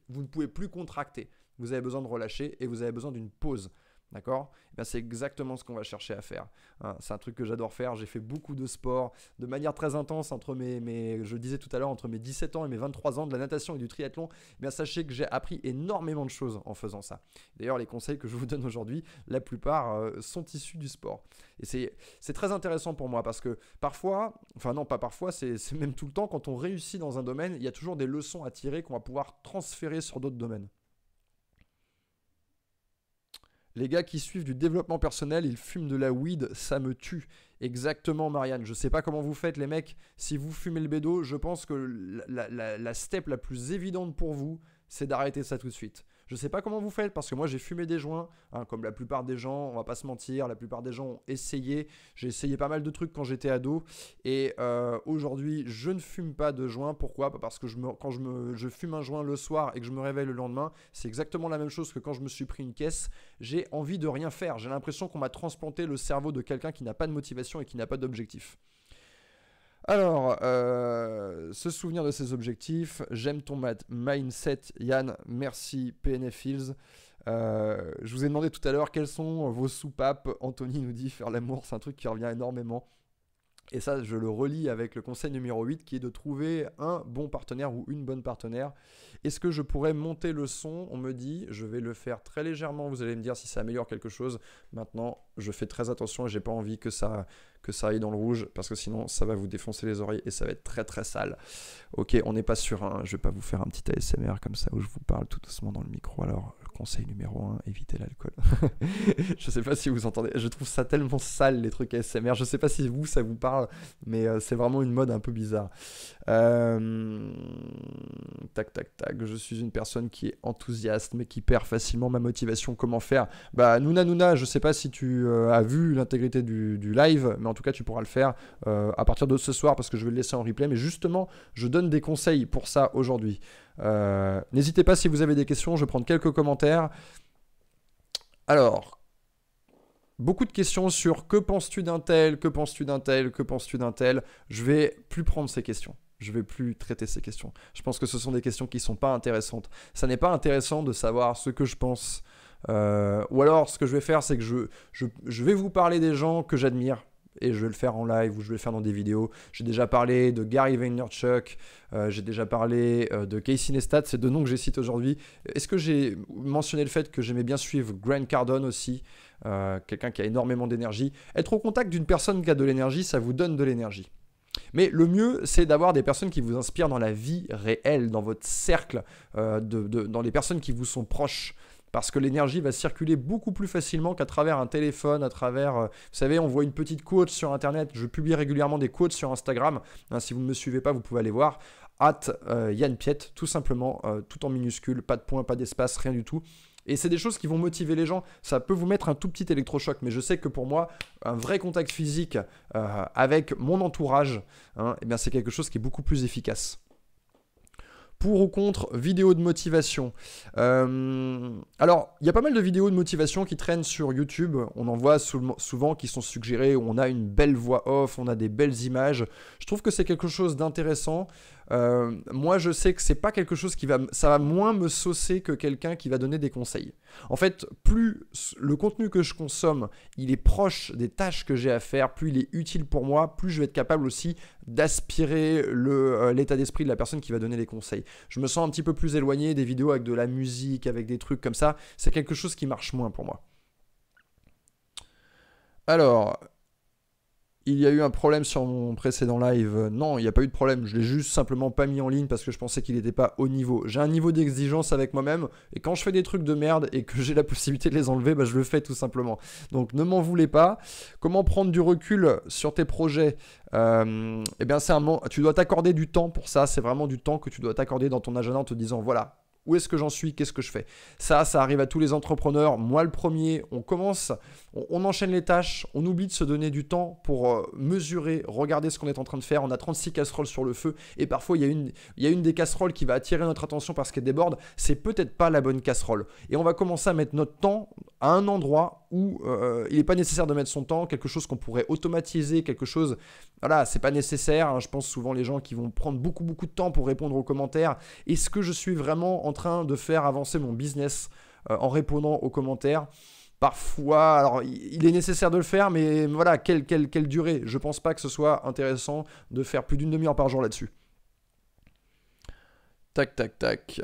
[0.10, 1.30] vous ne pouvez plus contracter.
[1.58, 3.72] Vous avez besoin de relâcher et vous avez besoin d'une pause.
[4.12, 4.52] D'accord?
[4.78, 6.48] Eh C'est exactement ce qu'on va chercher à faire.
[6.82, 6.96] Hein.
[7.00, 7.96] c'est un truc que j'adore faire.
[7.96, 11.70] J'ai fait beaucoup de sport de manière très intense entre mes, mes je disais tout
[11.72, 13.88] à l'heure, entre mes 17 ans et mes 23 ans, de la natation et du
[13.88, 14.30] triathlon.
[14.32, 17.22] Eh bien, sachez que j'ai appris énormément de choses en faisant ça.
[17.58, 21.24] D'ailleurs, les conseils que je vous donne aujourd'hui, la plupart euh, sont issus du sport.
[21.60, 21.66] Et
[22.20, 26.06] c'est très intéressant pour moi parce que parfois, enfin non, pas parfois, c'est même tout
[26.06, 28.52] le temps, quand on réussit dans un domaine, il y a toujours des leçons à
[28.52, 30.68] tirer qu'on va pouvoir transférer sur d'autres domaines.
[33.76, 37.28] Les gars qui suivent du développement personnel, ils fument de la weed, ça me tue.
[37.60, 38.66] Exactement, Marianne.
[38.66, 39.98] Je sais pas comment vous faites, les mecs.
[40.16, 41.74] Si vous fumez le bédo, je pense que
[42.28, 46.06] la, step la plus évidente pour vous, c'est d'arrêter ça tout de suite.
[46.28, 48.84] Je sais pas comment vous faites parce que moi j'ai fumé des joints, hein, comme
[48.84, 51.88] la plupart des gens, on va pas se mentir, la plupart des gens ont essayé.
[52.16, 53.84] J'ai essayé pas mal de trucs quand j'étais ado
[54.24, 56.96] et euh, aujourd'hui je ne fume pas de joints.
[56.96, 57.32] Pourquoi?
[57.40, 60.26] Parce que je quand je fume un joint le soir et que je me réveille
[60.26, 63.10] le lendemain, c'est exactement la même chose que quand je me suis pris une caisse.
[63.40, 64.58] J'ai envie de rien faire.
[64.58, 67.66] J'ai l'impression qu'on m'a transplanté le cerveau de quelqu'un qui n'a pas de motivation et
[67.66, 68.58] qui n'a pas d'objectif.
[69.88, 73.04] Alors, euh, se souvenir de ses objectifs.
[73.12, 75.16] J'aime ton mindset, Yann.
[75.28, 76.48] Merci, PNF.
[77.28, 80.28] Euh, je vous ai demandé tout à l'heure quelles sont vos soupapes.
[80.40, 82.88] Anthony nous dit faire l'amour, c'est un truc qui revient énormément.
[83.72, 87.04] Et ça, je le relis avec le conseil numéro 8 qui est de trouver un
[87.06, 88.74] bon partenaire ou une bonne partenaire.
[89.26, 92.44] Est-ce que je pourrais monter le son On me dit, je vais le faire très
[92.44, 92.90] légèrement.
[92.90, 94.40] Vous allez me dire si ça améliore quelque chose.
[94.72, 97.26] Maintenant, je fais très attention et j'ai pas envie que ça,
[97.64, 100.22] que ça aille dans le rouge parce que sinon ça va vous défoncer les oreilles
[100.26, 101.38] et ça va être très très sale.
[101.94, 103.04] Ok, on n'est pas sur un.
[103.04, 105.40] Je vais pas vous faire un petit ASMR comme ça où je vous parle tout
[105.40, 106.22] doucement dans le micro.
[106.22, 108.32] Alors, conseil numéro 1, évitez l'alcool.
[109.38, 112.34] je sais pas si vous entendez, je trouve ça tellement sale les trucs ASMR.
[112.36, 113.68] Je sais pas si vous ça vous parle,
[114.06, 115.70] mais euh, c'est vraiment une mode un peu bizarre.
[116.30, 117.32] Euh,
[118.54, 122.20] tac tac tac, je suis une personne qui est enthousiaste mais qui perd facilement ma
[122.20, 122.76] motivation.
[122.76, 123.28] Comment faire?
[123.54, 127.38] Bah Nuna Nuna, je sais pas si tu euh, as vu l'intégrité du, du, live,
[127.40, 128.34] mais en tout cas tu pourras le faire
[128.66, 130.68] à partir de ce soir parce que je vais le laisser en replay.
[130.68, 133.40] Mais justement, je donne des conseils pour ça aujourd'hui.
[133.80, 136.90] Euh, n'hésitez pas si vous avez des questions, je vais prendre quelques commentaires.
[138.48, 139.00] Alors,
[140.20, 143.92] beaucoup de questions sur que penses-tu d'un tel, que penses-tu d'un tel, que penses-tu d'un
[143.92, 144.24] tel.
[144.50, 145.96] Je vais plus prendre ces questions.
[146.20, 147.54] Je vais plus traiter ces questions.
[147.74, 149.70] Je pense que ce sont des questions qui sont pas intéressantes.
[149.94, 152.24] Ça n'est pas intéressant de savoir ce que je pense.
[152.70, 156.00] Euh, ou alors, ce que je vais faire, c'est que je, je vais vous parler
[156.00, 157.06] des gens que j'admire
[157.42, 159.32] et je vais le faire en live ou je vais le faire dans des vidéos.
[159.52, 161.58] J'ai déjà parlé de Gary Vaynerchuk,
[161.94, 165.18] euh, j'ai déjà parlé euh, de Casey Neistat, c'est deux noms que j'ai cités aujourd'hui.
[165.54, 169.04] Est-ce que j'ai mentionné le fait que j'aimais bien suivre Grant Cardone aussi,
[169.46, 171.14] euh, quelqu'un qui a énormément d'énergie?
[171.36, 174.10] Être au contact d'une personne qui a de l'énergie, ça vous donne de l'énergie.
[174.74, 178.22] Mais le mieux, c'est d'avoir des personnes qui vous inspirent dans la vie réelle, dans
[178.22, 181.56] votre cercle, dans les personnes qui vous sont proches
[181.96, 185.88] parce que l'énergie va circuler beaucoup plus facilement qu'à travers un téléphone, à travers, euh,
[185.88, 189.32] vous savez, on voit une petite quote sur Internet, je publie régulièrement des quotes sur
[189.32, 189.80] Instagram,
[190.12, 191.58] hein, si vous ne me suivez pas, vous pouvez aller voir,
[192.00, 192.20] at
[192.50, 196.12] euh, Yann Piet, tout simplement, euh, tout en minuscule, pas de point, pas d'espace, rien
[196.12, 196.42] du tout.
[196.86, 198.26] Et c'est des choses qui vont motiver les gens.
[198.42, 200.90] Ça peut vous mettre un tout petit électrochoc, mais je sais que pour moi,
[201.24, 202.38] un vrai contact physique
[202.74, 204.42] avec mon entourage,
[204.76, 206.85] hein, eh c'est quelque chose qui est beaucoup plus efficace.
[208.20, 210.14] Pour ou contre vidéo de motivation
[210.58, 211.50] euh,
[211.80, 214.58] Alors, il y a pas mal de vidéos de motivation qui traînent sur YouTube.
[214.76, 218.28] On en voit souvent qui sont suggérées où on a une belle voix off, on
[218.28, 219.26] a des belles images.
[219.60, 221.28] Je trouve que c'est quelque chose d'intéressant.
[221.72, 224.88] Euh, moi, je sais que c'est pas quelque chose qui va, ça va moins me
[224.88, 226.94] saucer que quelqu'un qui va donner des conseils.
[227.30, 228.26] En fait, plus
[228.58, 229.88] le contenu que je consomme,
[230.18, 233.36] il est proche des tâches que j'ai à faire, plus il est utile pour moi,
[233.36, 234.36] plus je vais être capable aussi
[234.68, 238.04] d'aspirer euh, l'état d'esprit de la personne qui va donner les conseils.
[238.30, 241.06] Je me sens un petit peu plus éloigné des vidéos avec de la musique, avec
[241.06, 241.78] des trucs comme ça.
[241.98, 243.44] C'est quelque chose qui marche moins pour moi.
[245.88, 246.40] Alors,
[247.68, 249.90] il y a eu un problème sur mon précédent live.
[249.92, 250.86] Non, il n'y a pas eu de problème.
[250.86, 253.34] Je l'ai juste simplement pas mis en ligne parce que je pensais qu'il n'était pas
[253.40, 253.84] au niveau.
[253.88, 257.04] J'ai un niveau d'exigence avec moi-même et quand je fais des trucs de merde et
[257.04, 259.40] que j'ai la possibilité de les enlever, bah, je le fais tout simplement.
[259.72, 260.78] Donc ne m'en voulez pas.
[261.20, 263.36] Comment prendre du recul sur tes projets?
[263.74, 266.68] Euh, Eh bien, c'est un tu dois t'accorder du temps pour ça.
[266.68, 269.45] C'est vraiment du temps que tu dois t'accorder dans ton agenda en te disant voilà,
[269.66, 270.34] où est-ce que j'en suis?
[270.34, 270.86] Qu'est-ce que je fais?
[271.18, 272.78] Ça, ça arrive à tous les entrepreneurs.
[272.78, 274.32] Moi, le premier, on commence,
[274.74, 278.90] on, enchaîne les tâches, on oublie de se donner du temps pour euh, mesurer, regarder
[278.90, 279.64] ce qu'on est en train de faire.
[279.64, 282.42] On a 36 casseroles sur le feu et parfois, il y, il y a une
[282.42, 284.58] des casseroles qui va attirer notre attention parce qu'elle déborde.
[284.78, 286.28] C'est peut-être pas la bonne casserole.
[286.50, 287.90] Et on va commencer à mettre notre temps
[288.22, 291.48] à un endroit où euh, il n'est pas nécessaire de mettre son temps, quelque chose
[291.48, 293.16] qu'on pourrait automatiser, quelque chose,
[293.62, 294.68] voilà, c'est pas nécessaire.
[294.68, 294.82] Hein.
[294.82, 297.44] Je pense souvent les gens qui vont prendre beaucoup, beaucoup de temps pour répondre aux
[297.44, 297.96] commentaires.
[298.28, 301.30] Est-ce que je suis vraiment en train de faire avancer mon business
[301.70, 303.08] euh, en répondant aux commentaires?
[303.62, 307.62] Parfois, alors il est nécessaire de le faire, mais voilà, quelle, quelle, quelle durée?
[307.64, 310.92] Je pense pas que ce soit intéressant de faire plus d'une demi-heure par jour là-dessus.
[313.14, 314.02] Tac, tac, tac.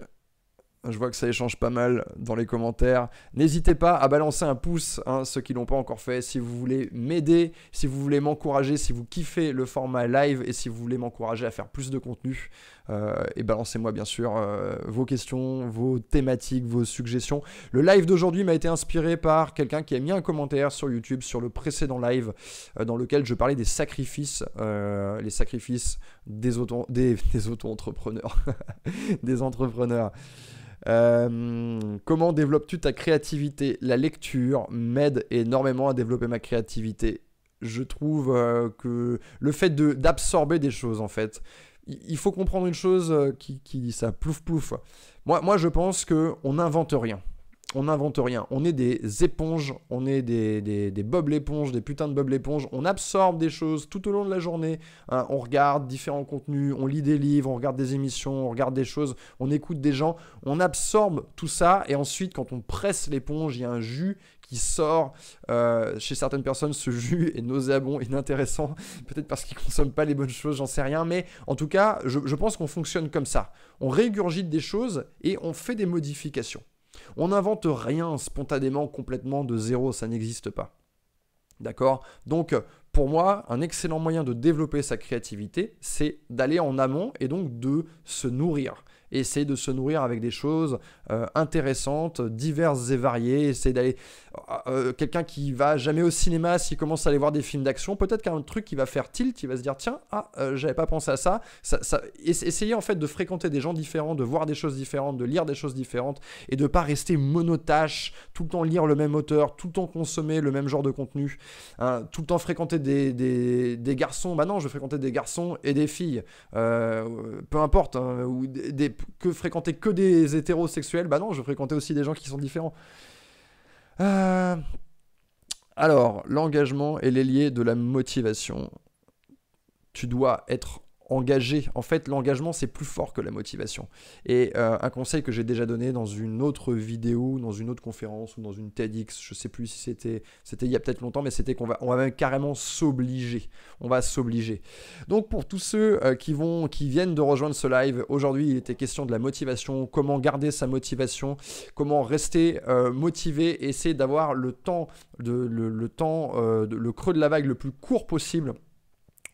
[0.89, 3.07] Je vois que ça échange pas mal dans les commentaires.
[3.36, 6.57] N'hésitez pas à balancer un pouce, hein, ceux qui l'ont pas encore fait, si vous
[6.57, 10.75] voulez m'aider, si vous voulez m'encourager, si vous kiffez le format live et si vous
[10.75, 12.49] voulez m'encourager à faire plus de contenu.
[12.89, 17.43] Euh, et balancez-moi bien sûr euh, vos questions, vos thématiques, vos suggestions.
[17.71, 21.21] Le live d'aujourd'hui m'a été inspiré par quelqu'un qui a mis un commentaire sur YouTube
[21.21, 22.34] sur le précédent live
[22.79, 26.57] euh, dans lequel je parlais des sacrifices, les sacrifices des
[27.47, 28.43] auto-entrepreneurs.
[28.86, 30.11] des, des entrepreneurs.
[30.88, 33.77] Euh, comment développes-tu ta créativité?
[33.82, 37.21] La lecture m'aide énormément à développer ma créativité.
[37.61, 41.41] Je trouve euh, que le fait d'absorber des choses, en fait,
[41.88, 44.73] il faut comprendre une chose euh, qui, qui ça plouf plouf.
[45.25, 47.21] Moi, moi je pense qu'on n'invente rien
[47.76, 48.45] on n'invente rien.
[48.51, 52.67] On est des éponges, on est des, des, des l'éponge, des putains de bob l'éponge.
[52.72, 54.80] On absorbe des choses tout au long de la journée.
[55.09, 55.26] Hein.
[55.30, 58.86] on regarde différents contenus, on lit des livres, on regarde des émissions, on regarde des
[58.86, 60.15] choses, on écoute des gens.
[60.45, 64.17] On absorbe tout ça et ensuite, quand on presse l'éponge, il y a un jus
[64.41, 65.13] qui sort.
[65.49, 68.76] Euh, chez certaines personnes, ce jus est nauséabond, inintéressant.
[69.07, 71.05] Peut-être parce qu'ils consomment pas les bonnes choses, j'en sais rien.
[71.05, 73.53] Mais en tout cas, je pense qu'on fonctionne comme ça.
[73.80, 76.63] On régurgite des choses et on fait des modifications.
[77.18, 80.76] On n'invente rien spontanément, complètement de zéro, ça n'existe pas.
[81.59, 82.03] D'accord?
[82.26, 82.55] Donc,
[82.91, 87.59] pour moi, un excellent moyen de développer sa créativité, c'est d'aller en amont et donc
[87.59, 90.80] de se nourrir essayer de se nourrir avec des choses
[91.12, 93.97] euh, intéressantes, diverses et variées, essayer d'aller...
[94.38, 97.63] Euh, euh, quelqu'un qui va jamais au cinéma, s'il commence à aller voir des films
[97.63, 100.73] d'action, peut-être qu'un truc qui va faire tilt, il va se dire, tiens, ah, j'avais
[100.73, 101.41] pas pensé à ça.
[101.61, 105.25] ça, Essayer en fait de fréquenter des gens différents, de voir des choses différentes, de
[105.25, 109.15] lire des choses différentes, et de pas rester monotache, tout le temps lire le même
[109.15, 111.38] auteur, tout le temps consommer le même genre de contenu,
[111.79, 115.73] hein, tout le temps fréquenter des, des, garçons, bah non, je fréquenter des garçons et
[115.73, 121.07] des filles, peu importe, hein, ou des, que fréquenter que des hétérosexuels.
[121.07, 122.73] Bah non, je fréquentais aussi des gens qui sont différents.
[124.01, 124.57] Euh,
[125.75, 128.71] alors, l'engagement est l'ailier de la motivation.
[129.93, 130.81] Tu dois être
[131.12, 131.68] engagé.
[131.76, 133.88] En fait, l'engagement, c'est plus fort que la motivation.
[134.26, 137.84] Et euh, un conseil que j'ai déjà donné dans une autre vidéo, dans une autre
[137.84, 141.01] conférence ou dans une TEDx, je sais plus si c'était c'était il y a peut-être
[141.01, 143.49] longtemps, mais c'était qu'on va, on va carrément s'obliger.
[143.82, 144.62] On va s'obliger.
[145.09, 148.57] Donc pour tous ceux euh, qui, vont, qui viennent de rejoindre ce live, aujourd'hui, il
[148.57, 151.36] était question de la motivation, comment garder sa motivation,
[151.76, 154.88] comment rester euh, motivé, essayer d'avoir le temps,
[155.20, 158.53] de, le, temps le creux de la vague le plus court possible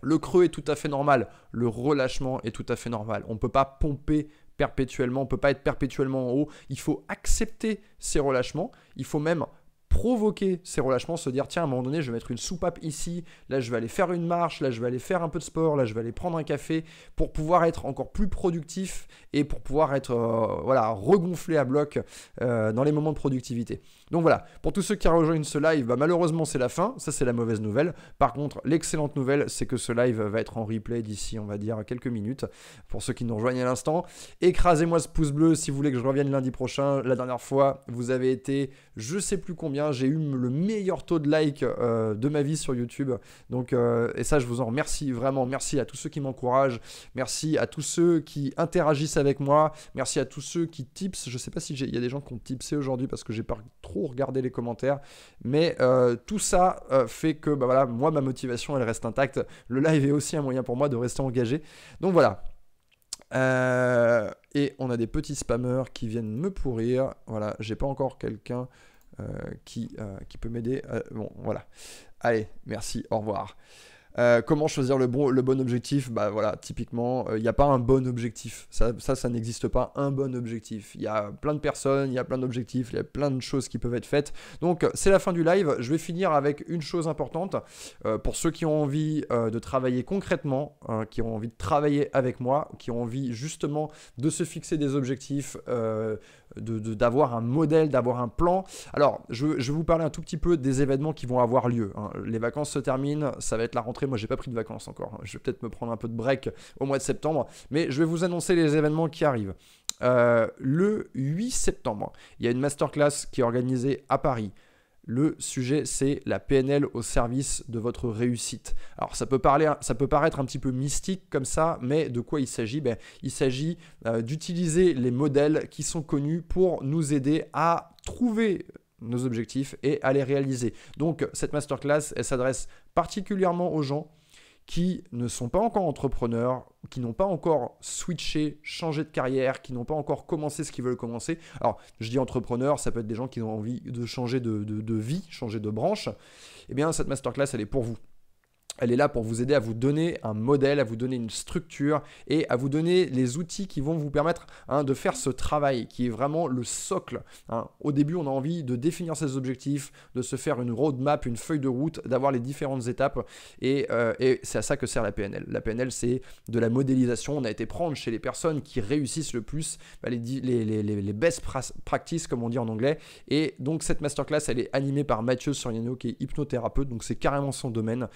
[0.07, 3.25] le creux est tout à fait normal, le relâchement est tout à fait normal.
[3.27, 6.49] On ne peut pas pomper perpétuellement, on ne peut pas être perpétuellement en haut.
[6.69, 9.45] Il faut accepter ces relâchements, il faut même
[9.89, 12.79] provoquer ces relâchements, se dire tiens à un moment donné je vais mettre une soupape
[12.81, 15.39] ici, là je vais aller faire une marche, là je vais aller faire un peu
[15.39, 16.83] de sport, là je vais aller prendre un café
[17.15, 21.99] pour pouvoir être encore plus productif et pour pouvoir être euh, voilà regonflé à bloc
[22.41, 23.81] euh, dans les moments de productivité.
[24.11, 27.11] Donc voilà, pour tous ceux qui rejoignent ce live, bah, malheureusement c'est la fin, ça
[27.11, 27.93] c'est la mauvaise nouvelle.
[28.19, 31.57] Par contre, l'excellente nouvelle, c'est que ce live va être en replay d'ici, on va
[31.57, 32.45] dire, quelques minutes.
[32.87, 34.05] Pour ceux qui nous rejoignent à l'instant,
[34.41, 37.01] écrasez-moi ce pouce bleu si vous voulez que je revienne lundi prochain.
[37.03, 41.19] La dernière fois, vous avez été, je sais plus combien, j'ai eu le meilleur taux
[41.19, 43.11] de like euh, de ma vie sur YouTube.
[43.49, 45.45] Donc, euh, et ça, je vous en remercie vraiment.
[45.45, 46.79] Merci à tous ceux qui m'encouragent,
[47.15, 51.29] merci à tous ceux qui interagissent avec moi, merci à tous ceux qui tips.
[51.29, 53.43] Je sais pas s'il y a des gens qui ont tipsé aujourd'hui parce que j'ai
[53.43, 54.99] pas trop regarder les commentaires.
[55.43, 59.39] Mais euh, tout ça fait que bah voilà, moi, ma motivation, elle reste intacte.
[59.67, 61.61] Le live est aussi un moyen pour moi de rester engagé.
[62.01, 62.43] Donc voilà.
[64.53, 67.13] Et on a des petits spammers qui viennent me pourrir.
[67.27, 68.67] Voilà, j'ai pas encore quelqu'un
[69.65, 69.95] qui,
[70.29, 70.81] qui peut m'aider.
[71.11, 71.65] bon, voilà.
[72.19, 73.55] Allez, merci, au revoir.
[74.19, 76.09] Euh, comment choisir le bon, le bon objectif?
[76.09, 78.67] Bah voilà, typiquement, il euh, n'y a pas un bon objectif.
[78.71, 80.95] Ça, ça, n'existe pas un bon objectif.
[80.95, 83.29] Il y a plein de personnes, il y a plein d'objectifs, il y a plein
[83.29, 84.33] de choses qui peuvent être faites.
[84.61, 85.75] Donc c'est la fin du live.
[85.79, 87.55] Je vais finir avec une chose importante.
[88.05, 92.15] Euh, pour ceux qui ont envie de travailler concrètement, hein, qui ont envie de travailler
[92.15, 95.57] avec moi, qui ont envie justement de se fixer des objectifs,
[96.59, 98.63] d'avoir un modèle, d'avoir un plan.
[98.93, 101.91] Alors, je, vais vous parler un tout petit peu des événements qui vont avoir lieu.
[101.95, 102.09] Hein.
[102.25, 104.07] Les vacances se terminent, ça va être la rentrée.
[104.07, 105.19] Moi, j'ai pas pris de vacances encore.
[105.23, 106.49] Je vais peut-être me prendre un peu de break
[106.79, 109.53] au mois de septembre, mais je vais vous annoncer les événements qui arrivent.
[110.03, 114.51] Euh, le 8 septembre, il y a une masterclass qui est organisée à Paris.
[115.09, 118.75] Le sujet, c'est la PNL au service de votre réussite.
[118.97, 122.81] Alors, ça peut, paraître un petit peu mystique comme ça, mais de quoi il s'agit?
[122.81, 128.65] Ben, Il s'agit euh, d'utiliser les modèles qui sont connus pour nous aider à trouver
[129.01, 130.73] nos objectifs et à les réaliser.
[130.97, 134.11] Donc, cette masterclass, elle s'adresse particulièrement aux gens
[134.67, 139.71] qui ne sont pas encore entrepreneurs, qui n'ont pas encore switché, changé de carrière, qui
[139.71, 141.39] n'ont pas encore commencé ce qu'ils veulent commencer.
[141.61, 144.93] Alors, je dis entrepreneurs, ça peut être des gens qui ont envie de changer de,
[144.93, 146.09] vie, changer de branche.
[146.67, 147.97] Eh bien, cette masterclass, elle est pour vous.
[148.77, 151.29] Elle est là pour vous aider à vous donner un modèle, à vous donner une
[151.29, 155.29] structure et à vous donner les outils qui vont vous permettre hein, de faire ce
[155.29, 157.21] travail qui est vraiment le socle.
[157.49, 157.67] Hein.
[157.79, 161.37] Au début, on a envie de définir ses objectifs, de se faire une roadmap, une
[161.37, 163.17] feuille de route, d'avoir les différentes étapes
[163.61, 164.13] et, euh,
[164.43, 165.45] c'est à ça que sert la PNL.
[165.47, 167.37] La PNL, c'est de la modélisation.
[167.37, 171.43] On a été prendre chez les personnes qui réussissent le plus bah, les, best
[171.85, 172.99] practices, comme on dit en anglais.
[173.29, 176.89] Et donc, cette masterclass, elle est animée par Mathieu Soriano, qui est hypnothérapeute.
[176.89, 178.07] Donc, c'est carrément son domaine.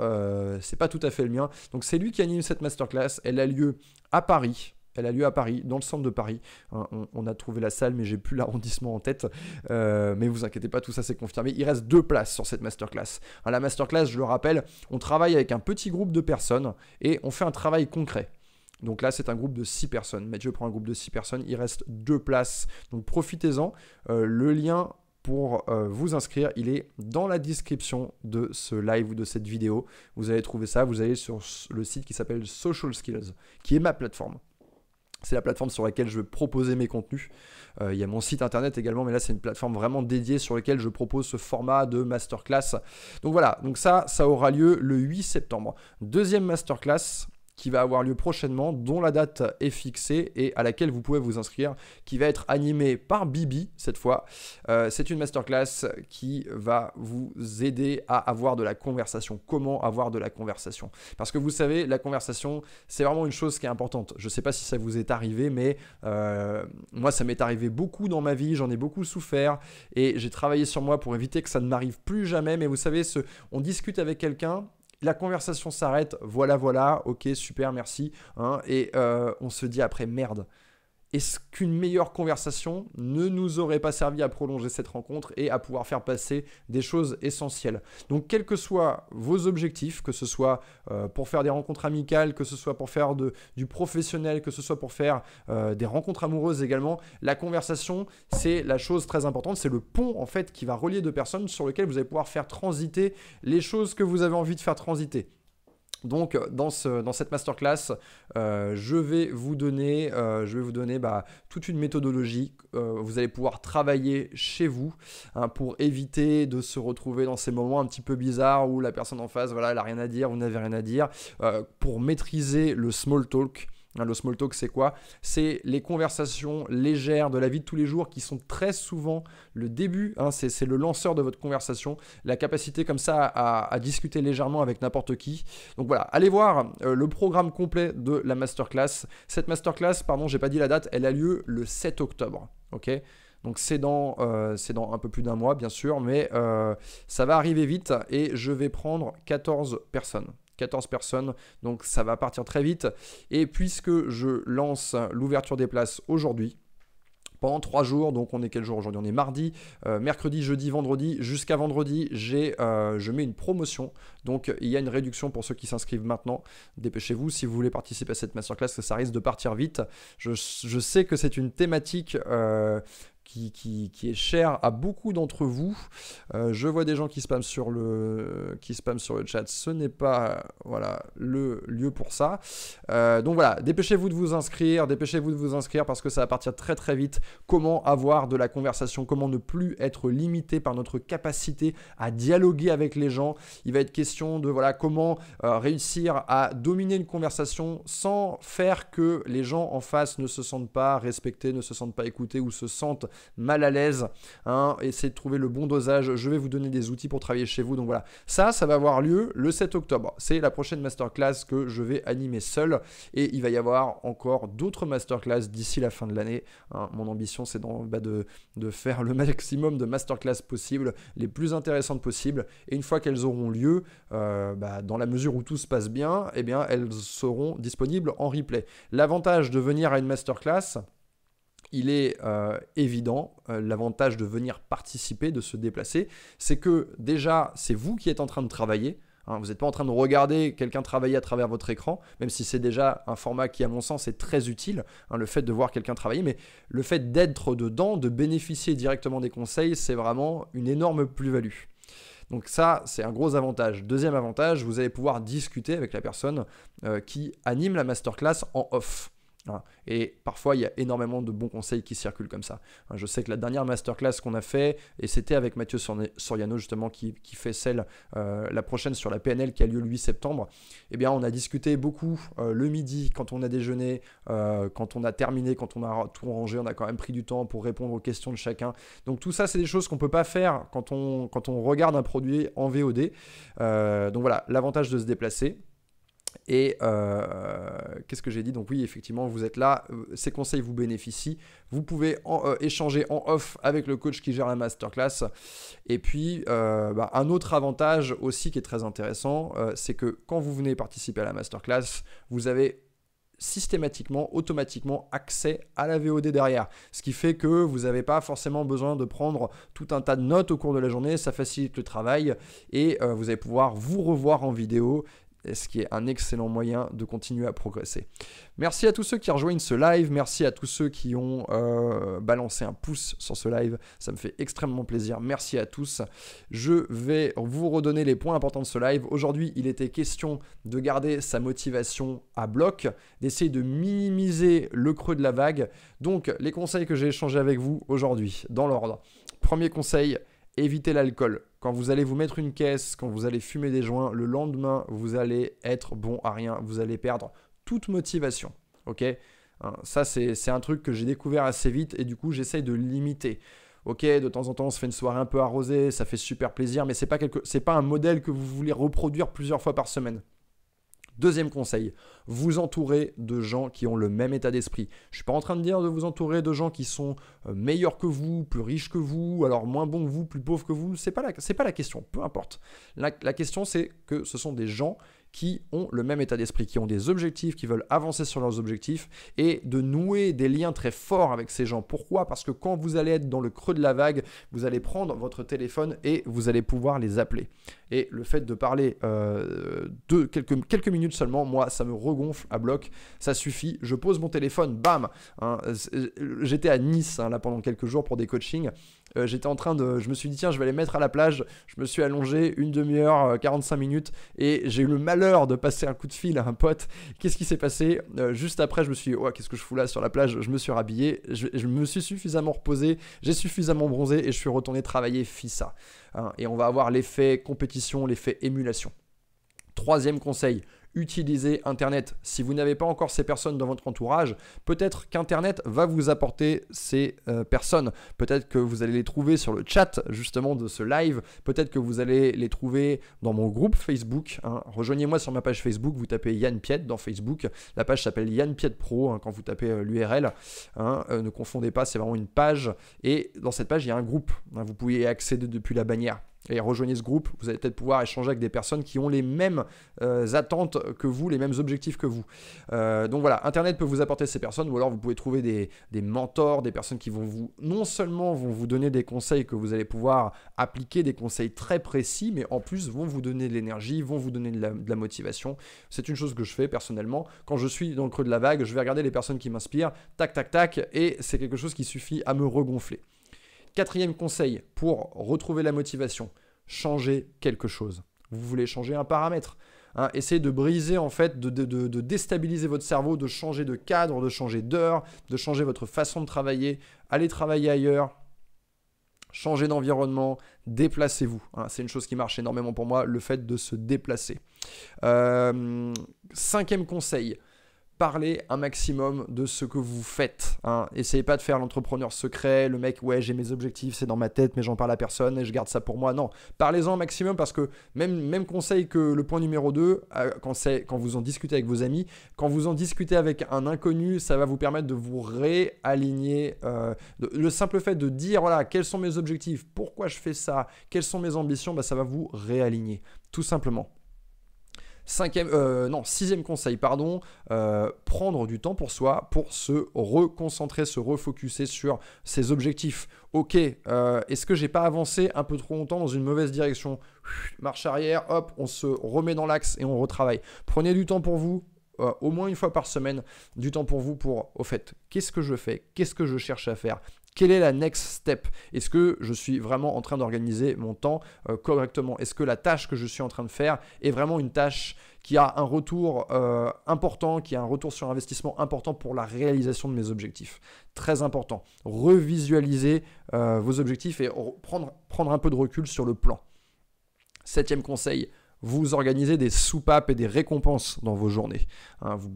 [0.00, 1.48] Euh, c'est pas tout à fait le mien.
[1.72, 3.20] Donc c'est lui qui anime cette masterclass.
[3.24, 3.78] Elle a lieu
[4.12, 4.74] à Paris.
[4.96, 6.40] Elle a lieu à Paris, dans le centre de Paris.
[6.72, 9.26] Hein, on, a trouvé la salle, mais j'ai plus l'arrondissement en tête.
[9.70, 11.54] Euh, mais vous inquiétez pas, tout ça c'est confirmé.
[11.56, 13.20] Il reste deux places sur cette masterclass.
[13.44, 17.20] Hein, la masterclass, je le rappelle, on travaille avec un petit groupe de personnes et
[17.22, 18.30] on fait un travail concret.
[18.82, 20.26] Donc là, c'est un groupe de 6 personnes.
[20.26, 21.44] Mathieu prend un groupe de 6 personnes.
[21.46, 22.66] Il reste deux places.
[22.92, 23.72] Donc profitez-en.
[24.08, 24.90] Euh, le lien
[25.22, 29.46] pour euh, vous inscrire, il est dans la description de ce live ou de cette
[29.46, 29.86] vidéo.
[30.16, 31.40] Vous allez trouver ça, vous allez sur
[31.70, 34.38] le site qui s'appelle Social Skills, qui est ma plateforme.
[35.22, 37.28] C'est la plateforme sur laquelle je vais proposer mes contenus.
[37.82, 40.38] Euh, il y a mon site internet également, mais là c'est une plateforme vraiment dédiée
[40.38, 42.80] sur laquelle je propose ce format de masterclass.
[43.22, 45.74] Donc voilà, donc ça, ça aura lieu le 8 septembre.
[46.00, 47.26] Deuxième masterclass,
[47.60, 51.18] qui va avoir lieu prochainement, dont la date est fixée et à laquelle vous pouvez
[51.18, 51.74] vous inscrire,
[52.06, 54.24] qui va être animée par Bibi cette fois.
[54.70, 59.38] Euh, c'est une masterclass qui va vous aider à avoir de la conversation.
[59.46, 60.90] Comment avoir de la conversation?
[61.18, 64.14] Parce que vous savez, la conversation, c'est vraiment une chose qui est importante.
[64.16, 67.68] Je ne sais pas si ça vous est arrivé, mais euh, moi, ça m'est arrivé
[67.68, 69.58] beaucoup dans ma vie, j'en ai beaucoup souffert
[69.94, 72.56] et j'ai travaillé sur moi pour éviter que ça ne m'arrive plus jamais.
[72.56, 73.02] Mais vous savez,
[73.52, 74.66] on discute avec quelqu'un
[75.02, 78.12] la conversation s'arrête, voilà, voilà, ok, super, merci.
[78.36, 80.46] Hein, et euh, on se dit après, merde,
[81.12, 85.58] est-ce qu'une meilleure conversation ne nous aurait pas servi à prolonger cette rencontre et à
[85.58, 87.82] pouvoir faire passer des choses essentielles?
[88.08, 92.32] Donc, quels que soient vos objectifs, que ce soit euh, pour faire des rencontres amicales,
[92.32, 96.22] que ce soit pour faire du professionnel, que ce soit pour faire euh, des rencontres
[96.22, 99.56] amoureuses également, la conversation, c'est la chose très importante.
[99.56, 102.28] C'est le pont, en fait, qui va relier deux personnes sur lequel vous allez pouvoir
[102.28, 105.28] faire transiter les choses que vous avez envie de faire transiter.
[106.04, 107.92] Donc dans, ce, dans cette masterclass,
[108.36, 112.52] euh, je vais vous donner, euh, bah, toute une méthodologie.
[112.74, 114.94] Euh, vous allez pouvoir travailler chez vous
[115.34, 118.92] hein, pour éviter de se retrouver dans ces moments un petit peu bizarres où la
[118.92, 121.08] personne en face, voilà, elle n'a rien à dire, vous n'avez rien à dire,
[121.80, 123.68] pour maîtriser le small talk.
[123.98, 124.94] Hein, le small talk, c'est quoi?
[125.20, 129.24] C'est les conversations légères de la vie de tous les jours qui sont très souvent
[129.52, 134.22] le début, hein, c'est le lanceur de votre conversation, la capacité comme ça à, discuter
[134.22, 135.44] légèrement avec n'importe qui.
[135.76, 139.06] Donc voilà, allez voir euh, le programme complet de la masterclass.
[139.26, 142.48] Cette masterclass, pardon, j'ai pas dit la date, elle a lieu le 7 octobre.
[142.72, 142.90] Ok?
[143.42, 146.74] Donc c'est dans, euh, dans un peu plus d'un mois, bien sûr, mais euh,
[147.06, 150.28] ça va arriver vite et je vais prendre 14 personnes.
[150.60, 152.86] 14 personnes, donc ça va partir très vite.
[153.30, 156.58] Et puisque je lance l'ouverture des places aujourd'hui,
[157.40, 158.12] pendant trois jours.
[158.12, 159.00] Donc on est quel jour aujourd'hui?
[159.02, 159.52] On est mardi,
[159.86, 161.16] euh, mercredi, jeudi, vendredi.
[161.20, 163.92] Jusqu'à vendredi, j'ai, euh, je mets une promotion.
[164.24, 166.44] Donc il y a une réduction pour ceux qui s'inscrivent maintenant.
[166.76, 169.82] Dépêchez-vous si vous voulez participer à cette masterclass, ça risque de partir vite.
[170.18, 172.80] Je, sais que c'est une thématique euh,
[173.30, 175.76] qui, est cher à beaucoup d'entre vous.
[176.34, 179.46] Euh, je vois des gens qui spamment sur le, qui sur le chat.
[179.46, 182.40] Ce n'est pas voilà, le lieu pour ça.
[182.90, 184.86] Euh, donc voilà, dépêchez-vous de vous inscrire.
[184.86, 187.20] Dépêchez-vous de vous inscrire parce que ça va partir très très vite.
[187.46, 189.04] Comment avoir de la conversation?
[189.04, 193.36] Comment ne plus être limité par notre capacité à dialoguer avec les gens?
[193.64, 198.90] Il va être question de voilà, comment euh, réussir à dominer une conversation sans faire
[198.90, 202.40] que les gens en face ne se sentent pas respectés, ne se sentent pas écoutés
[202.40, 204.06] ou se sentent mal à l'aise.
[204.46, 206.14] Hein, essayez de trouver le bon dosage.
[206.14, 207.76] Je vais vous donner des outils pour travailler chez vous.
[207.76, 210.14] Donc voilà, ça, ça va avoir lieu le 7 octobre.
[210.18, 212.80] C'est la prochaine masterclass que je vais animer seul.
[213.14, 216.44] Et il va y avoir encore d'autres masterclass d'ici la fin de l'année.
[216.72, 216.88] Hein.
[216.92, 222.02] mon ambition, c'est bah, de, de faire le maximum de masterclass possibles, les plus intéressantes
[222.02, 222.46] possibles.
[222.68, 225.88] Et une fois qu'elles auront lieu, euh, bah, dans la mesure où tout se passe
[225.88, 228.66] bien, eh bien, elles seront disponibles en replay.
[228.92, 230.78] L'avantage de venir à une masterclass,
[231.72, 236.08] il est euh, évident, euh, l'avantage de venir participer, de se déplacer,
[236.38, 238.98] c'est que déjà, c'est vous qui êtes en train de travailler.
[239.26, 239.38] Hein.
[239.38, 242.42] vous n'êtes pas en train de regarder quelqu'un travailler à travers votre écran, même si
[242.42, 245.52] c'est déjà un format qui, à mon sens, est très utile, hein, le fait de
[245.52, 246.36] voir quelqu'un travailler, mais
[246.68, 251.52] le fait d'être dedans, de bénéficier directement des conseils, c'est vraiment une énorme plus-value.
[252.30, 253.84] Donc ça, c'est un gros avantage.
[253.84, 256.44] Deuxième avantage, vous allez pouvoir discuter avec la personne
[256.84, 259.10] euh, qui anime la masterclass en off.
[259.86, 262.60] Et parfois, il y a énormément de bons conseils qui circulent comme ça.
[262.90, 266.56] Hein, je sais que la dernière masterclass qu'on a fait, et c'était avec Mathieu Soriano
[266.58, 267.86] justement qui, fait celle,
[268.16, 270.48] euh, la prochaine sur la PNL qui a lieu le 8 septembre,
[270.90, 274.96] eh bien on a discuté beaucoup euh, le midi quand on a déjeuné, euh, quand
[274.96, 277.46] on a terminé, quand on a tout rangé, on a quand même pris du temps
[277.46, 278.74] pour répondre aux questions de chacun.
[279.06, 281.62] Donc tout ça, c'est des choses qu'on ne peut pas faire quand on, quand on
[281.62, 283.10] regarde un produit en VOD.
[283.58, 285.58] donc voilà, l'avantage de se déplacer.
[286.52, 287.70] Et euh,
[288.08, 288.50] qu'est-ce que j'ai dit?
[288.50, 291.38] Donc oui, effectivement, vous êtes là, euh, ces conseils vous bénéficient.
[291.70, 295.30] Vous pouvez euh, échanger en off avec le coach qui gère la masterclass.
[295.86, 300.52] Et puis, bah, un autre avantage aussi qui est très intéressant, c'est que quand vous
[300.52, 302.82] venez participer à la masterclass, vous avez
[303.38, 306.68] systématiquement, automatiquement accès à la VOD derrière.
[306.90, 310.22] Ce qui fait que vous n'avez pas forcément besoin de prendre tout un tas de
[310.22, 312.34] notes au cours de la journée, ça facilite le travail
[312.70, 315.04] et vous allez pouvoir vous revoir en vidéo
[315.52, 318.08] ce qui est un excellent moyen de continuer à progresser.
[318.58, 322.20] Merci à tous ceux qui rejoignent ce live, merci à tous ceux qui ont euh,
[322.20, 326.02] balancé un pouce sur ce live, ça me fait extrêmement plaisir, merci à tous.
[326.50, 329.06] Je vais vous redonner les points importants de ce live.
[329.10, 332.88] Aujourd'hui, il était question de garder sa motivation à bloc,
[333.20, 335.70] d'essayer de minimiser le creux de la vague.
[336.00, 339.00] Donc, les conseils que j'ai échangés avec vous aujourd'hui, dans l'ordre.
[339.40, 340.18] Premier conseil,
[340.56, 341.42] évitez l'alcool.
[341.60, 344.84] Quand vous allez vous mettre une caisse, quand vous allez fumer des joints, le lendemain,
[344.88, 346.58] vous allez être bon à rien.
[346.62, 347.32] Vous allez perdre
[347.66, 348.52] toute motivation.
[348.86, 349.02] Ok?
[349.02, 352.72] Hein, Ça, c'est un truc que j'ai découvert assez vite et du coup, j'essaye de
[352.72, 353.40] limiter.
[353.84, 356.18] Ok, de temps en temps, on se fait une soirée un peu arrosée, ça fait
[356.18, 359.88] super plaisir, mais c'est pas pas un modèle que vous voulez reproduire plusieurs fois par
[359.88, 360.22] semaine.
[361.18, 361.92] Deuxième conseil,
[362.26, 364.88] vous entourer de gens qui ont le même état d'esprit.
[365.10, 367.16] Je ne suis pas en train de dire de vous entourer de gens qui sont
[367.46, 370.64] euh, meilleurs que vous, plus riches que vous, alors moins bons que vous, plus pauvres
[370.66, 370.96] que vous.
[370.96, 372.60] Ce n'est pas, la, pas la question, peu importe.
[372.96, 374.96] La question, c'est que ce sont des gens
[375.32, 378.58] qui ont le même état d'esprit, qui ont des objectifs, qui veulent avancer sur leurs
[378.58, 379.08] objectifs
[379.38, 381.82] et de nouer des liens très forts avec ces gens.
[381.82, 382.26] Pourquoi?
[382.26, 384.22] Parce que quand vous allez être dans le creux de la vague,
[384.52, 387.48] vous allez prendre votre téléphone et vous allez pouvoir les appeler.
[387.90, 392.58] Et le fait de parler euh, de quelques, minutes seulement, moi, ça me regonfle à
[392.58, 392.90] bloc.
[393.18, 393.78] Ça suffit.
[393.82, 395.08] Je pose mon téléphone, bam.
[395.40, 395.58] Hein,
[396.42, 398.70] j'étais à Nice hein, pendant quelques jours pour des coachings.
[399.16, 399.98] Euh, j'étais en train de.
[399.98, 401.44] Je me suis dit, tiens, je vais aller mettre à la plage.
[401.66, 404.12] Je me suis allongé une demi-heure, 45 euh, minutes.
[404.38, 406.88] Et j'ai eu le malheur de passer un coup de fil à un pote.
[407.18, 408.00] Qu'est-ce qui s'est passé?
[408.32, 410.38] Juste après, je me suis dit, ouais, qu'est-ce que je fous là sur la plage?
[410.40, 411.22] Je me suis rhabillé.
[411.28, 412.98] Je, je me suis suffisamment reposé.
[413.22, 415.74] J'ai suffisamment bronzé et je suis retourné travailler FISA.
[416.14, 418.92] Hein, et on va avoir l'effet compétition, l'effet émulation.
[419.74, 420.62] Troisième conseil,
[420.94, 422.16] utilisez Internet.
[422.22, 426.64] Si vous n'avez pas encore ces personnes dans votre entourage, peut-être qu'Internet va vous apporter
[426.70, 427.92] ces euh, personnes.
[428.18, 431.22] Peut-être que vous allez les trouver sur le chat justement de ce live.
[431.44, 434.40] Peut-être que vous allez les trouver dans mon groupe Facebook.
[434.42, 434.62] Hein.
[434.66, 435.94] Rejoignez-moi sur ma page Facebook.
[435.96, 437.46] Vous tapez Yann Piet dans Facebook.
[437.76, 440.32] La page s'appelle Yann Piet Pro hein, quand vous tapez euh, l'URL.
[440.76, 441.04] Hein.
[441.10, 442.72] Euh, ne confondez pas, c'est vraiment une page.
[443.02, 444.32] Et dans cette page, il y a un groupe.
[444.52, 448.02] vous pouvez y accéder depuis la bannière et rejoignez ce groupe, vous allez peut-être pouvoir
[448.02, 449.64] échanger avec des personnes qui ont les mêmes
[450.00, 452.24] euh, attentes que vous, les mêmes objectifs que vous.
[452.72, 456.02] Euh, donc voilà, Internet peut vous apporter ces personnes, ou alors vous pouvez trouver des,
[456.02, 459.74] mentors, des personnes qui vont vous, non seulement vont vous donner des conseils que vous
[459.74, 464.00] allez pouvoir appliquer, des conseils très précis, mais en plus vont vous donner de l'énergie,
[464.00, 465.56] vont vous donner de la, de la motivation.
[465.90, 467.26] C'est une chose que je fais personnellement.
[467.44, 469.50] Quand je suis dans le creux de la vague, je vais regarder les personnes qui
[469.50, 473.02] m'inspirent, tac, tac, tac, et c'est quelque chose qui suffit à me regonfler.
[473.80, 476.28] Quatrième conseil pour retrouver la motivation,
[476.66, 478.02] changer quelque chose.
[478.30, 479.56] Vous voulez changer un paramètre.
[479.94, 484.28] Hein, essayez de briser en fait, de, déstabiliser votre cerveau, de changer de cadre, de
[484.28, 486.78] changer d'heure, de changer votre façon de travailler,
[487.08, 488.20] allez travailler ailleurs,
[489.32, 491.42] changer d'environnement, déplacez-vous.
[491.54, 491.68] Hein.
[491.70, 494.40] c'est une chose qui marche énormément pour moi, le fait de se déplacer.
[495.04, 495.94] Euh,
[496.34, 497.38] cinquième conseil,
[498.00, 500.56] parlez un maximum de ce que vous faites.
[500.64, 500.88] Hein.
[500.94, 504.30] Essayez pas de faire l'entrepreneur secret, le mec, ouais, j'ai mes objectifs, c'est dans ma
[504.30, 506.14] tête, mais j'en parle à personne et je garde ça pour moi.
[506.14, 510.30] Non, parlez-en un maximum parce que même, même conseil que le point numéro 2, euh,
[510.40, 510.54] quand,
[510.86, 514.38] quand vous en discutez avec vos amis, quand vous en discutez avec un inconnu, ça
[514.38, 516.54] va vous permettre de vous réaligner.
[516.64, 520.68] Euh, le simple fait de dire, voilà, quels sont mes objectifs, pourquoi je fais ça,
[520.88, 523.90] quelles sont mes ambitions, bah, ça va vous réaligner, tout simplement.
[525.10, 530.84] Cinquième, euh, non, sixième conseil, pardon, euh, prendre du temps pour soi, pour se reconcentrer,
[530.84, 533.08] se refocuser sur ses objectifs.
[533.32, 533.56] Ok,
[533.88, 537.00] euh, est-ce que j'ai pas avancé un peu trop longtemps dans une mauvaise direction?
[537.58, 540.40] Marche arrière, hop, on se remet dans l'axe et on retravaille.
[540.64, 541.64] Prenez du temps pour vous,
[541.98, 543.24] au moins une fois par semaine
[543.56, 545.82] du temps pour vous pour, au fait, qu'est-ce que je fais?
[545.94, 547.00] Qu'est-ce que je cherche à faire?
[547.34, 548.48] Quelle est la next step?
[548.72, 551.20] Est-ce que je suis vraiment en train d'organiser mon temps
[551.62, 552.18] correctement?
[552.18, 554.96] Est-ce que la tâche que je suis en train de faire est vraiment une tâche
[555.22, 559.24] qui a un retour euh, important, qui a un retour sur investissement important pour la
[559.24, 560.60] réalisation de mes objectifs?
[560.94, 561.62] Très important.
[561.84, 563.04] Revisualiser
[563.34, 564.30] euh, vos objectifs et
[564.62, 566.40] prendre, prendre un peu de recul sur le plan.
[567.44, 568.30] Septième conseil,
[568.62, 571.66] vous organisez des soupapes et des récompenses dans vos journées.
[572.02, 572.32] Hein, vous,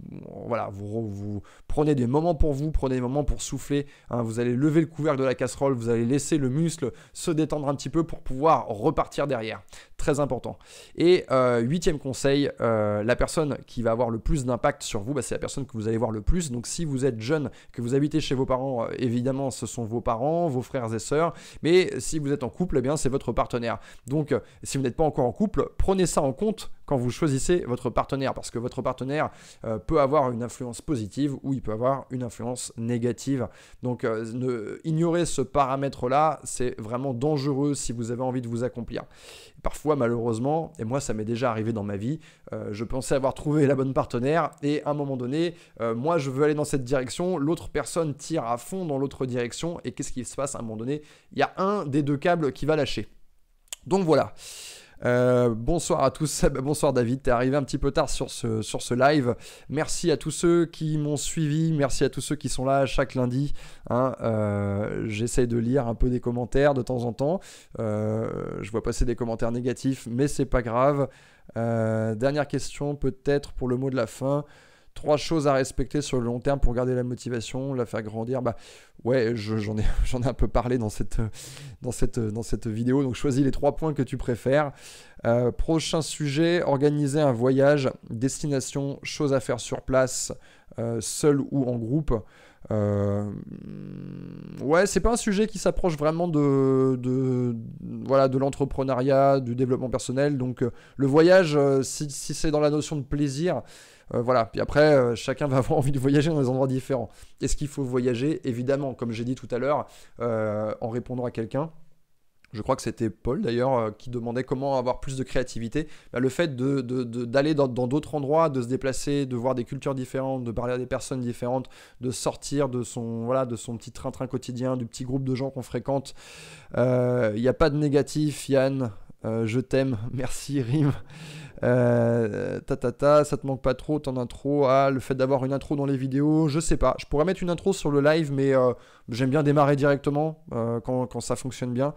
[0.47, 3.87] voilà, vous, prenez des moments pour vous, prenez des moments pour souffler.
[4.11, 7.31] Hein, vous allez lever le couvercle de la casserole, vous allez laisser le muscle se
[7.31, 9.63] détendre un petit peu pour pouvoir repartir derrière.
[9.97, 10.59] Très important.
[10.97, 15.15] Et euh, huitième conseil, euh, la personne qui va avoir le plus d'impact sur vous,
[15.15, 16.51] bah, c'est la personne que vous allez voir le plus.
[16.51, 19.85] Donc si vous êtes jeune, que vous habitez chez vos parents, euh, évidemment, ce sont
[19.85, 21.33] vos parents, vos frères et sœurs.
[21.63, 23.79] Mais si vous êtes en couple, eh bien c'est votre partenaire.
[24.07, 27.65] Donc si vous n'êtes pas encore en couple, prenez ça en compte quand vous choisissez
[27.67, 29.31] votre partenaire, parce que votre partenaire
[29.65, 33.49] euh, peut avoir une influence positive ou il peut avoir une influence négative.
[33.83, 38.65] Donc euh, ne, ignorer ce paramètre-là, c'est vraiment dangereux si vous avez envie de vous
[38.65, 39.05] accomplir.
[39.63, 42.21] Parfois, malheureusement, et moi ça m'est déjà arrivé dans ma vie,
[42.53, 46.31] euh, je pensais avoir trouvé la bonne partenaire et à un moment donné, moi je
[46.31, 50.13] veux aller dans cette direction, l'autre personne tire à fond dans l'autre direction et qu'est-ce
[50.13, 51.03] qui se passe à un moment donné?
[51.33, 53.09] Il y a un des deux câbles qui va lâcher.
[53.87, 54.35] Donc voilà.
[55.05, 58.81] Euh, bonsoir à tous, bonsoir David, t'es arrivé un petit peu tard sur ce, sur
[58.95, 59.35] live.
[59.69, 63.15] Merci à tous ceux qui m'ont suivi, merci à tous ceux qui sont là chaque
[63.15, 63.53] lundi.
[63.91, 64.15] Hein.
[64.23, 67.41] Euh, j'essaye de lire un peu des commentaires de temps en temps.
[67.79, 68.31] Euh,
[68.63, 71.09] je vois passer des commentaires négatifs, mais c'est pas grave.
[71.55, 74.45] dernière question, peut-être pour le mot de la fin
[74.95, 78.43] trois choses à respecter sur le long terme pour garder la motivation, la faire grandir.
[78.43, 78.57] Bah
[79.05, 79.83] ouais, j'en ai,
[80.23, 81.21] ai un peu parlé dans cette,
[81.83, 83.03] dans, cette, dans cette vidéo.
[83.03, 84.73] Donc choisis les trois points que tu préfères.
[85.27, 90.33] Euh, prochain sujet, organiser un voyage, destination, choses à faire sur place,
[90.79, 92.15] euh, seul ou en groupe.
[92.71, 93.31] Euh,
[94.63, 97.55] ouais, c'est pas un sujet qui s'approche vraiment de, de
[98.07, 100.39] voilà de l'entrepreneuriat, du développement personnel.
[100.39, 100.65] Donc
[100.97, 103.63] le voyage, si c'est dans la notion de plaisir,
[104.13, 104.47] euh, voilà.
[104.47, 107.09] Puis après, euh, chacun va avoir envie de voyager dans des endroits différents.
[107.41, 108.41] Est-ce qu'il faut voyager?
[108.49, 109.87] Évidemment, comme j'ai dit tout à l'heure,
[110.21, 111.71] euh, en répondant à quelqu'un.
[112.53, 115.89] Je crois que c'était Paul d'ailleurs qui demandait comment avoir plus de créativité.
[116.13, 120.45] Bah, le fait d'aller dans d'autres endroits, de se déplacer, de voir des cultures différentes,
[120.45, 121.69] de parler à des personnes différentes,
[122.01, 125.51] de sortir de son, voilà, de son petit train-train quotidien, du petit groupe de gens
[125.51, 126.15] qu'on fréquente.
[126.77, 128.93] Il n'y a pas de négatif, Yann.
[129.25, 129.99] je t'aime.
[130.13, 130.93] Merci, Rim.
[131.65, 135.45] Euh, ta, ta, ta, ça te manque pas trop ton intro Ah, le fait d'avoir
[135.45, 136.95] une intro dans les vidéos, je sais pas.
[136.99, 138.73] Je pourrais mettre une intro sur le live, mais euh,
[139.09, 141.95] j'aime bien démarrer directement euh, quand, quand, ça fonctionne bien.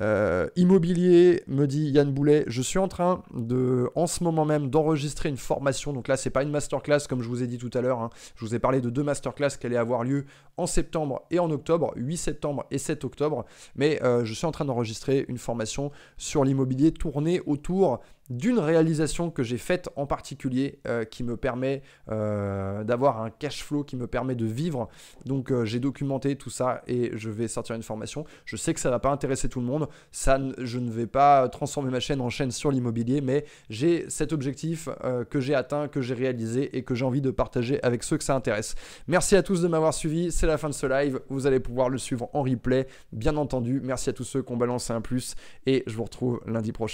[0.00, 4.68] Euh, immobilier, me dit Yann Boulet, je suis en train de, en ce moment même,
[4.68, 5.92] d'enregistrer une formation.
[5.92, 8.00] Donc là, c'est pas une masterclass comme je vous ai dit tout à l'heure.
[8.00, 8.10] Hein.
[8.36, 10.24] Je vous ai parlé de deux masterclass qui allaient avoir lieu
[10.56, 13.44] en septembre et en octobre, 8 septembre et 7 octobre.
[13.76, 19.42] Mais je suis en train d'enregistrer une formation sur l'immobilier tournée autour d'une réalisation que
[19.42, 24.06] j'ai faite en particulier euh, qui me permet euh, d'avoir un cash flow qui me
[24.06, 24.88] permet de vivre.
[25.26, 28.24] Donc euh, j'ai documenté tout ça et je vais sortir une formation.
[28.46, 29.83] Je sais que ça ne va pas intéresser tout le monde.
[30.12, 34.88] Je ne vais pas transformer ma chaîne en chaîne sur l'immobilier, mais j'ai cet objectif
[35.30, 38.24] que j'ai atteint, que j'ai réalisé et que j'ai envie de partager avec ceux que
[38.24, 38.74] ça intéresse.
[39.08, 40.32] Merci à tous de m'avoir suivi.
[40.32, 41.20] C'est la fin de ce live.
[41.28, 43.80] Vous allez pouvoir le suivre en replay, bien entendu.
[43.82, 45.34] Merci à tous ceux qui ont balancé un plus
[45.66, 46.92] et je vous retrouve lundi prochain.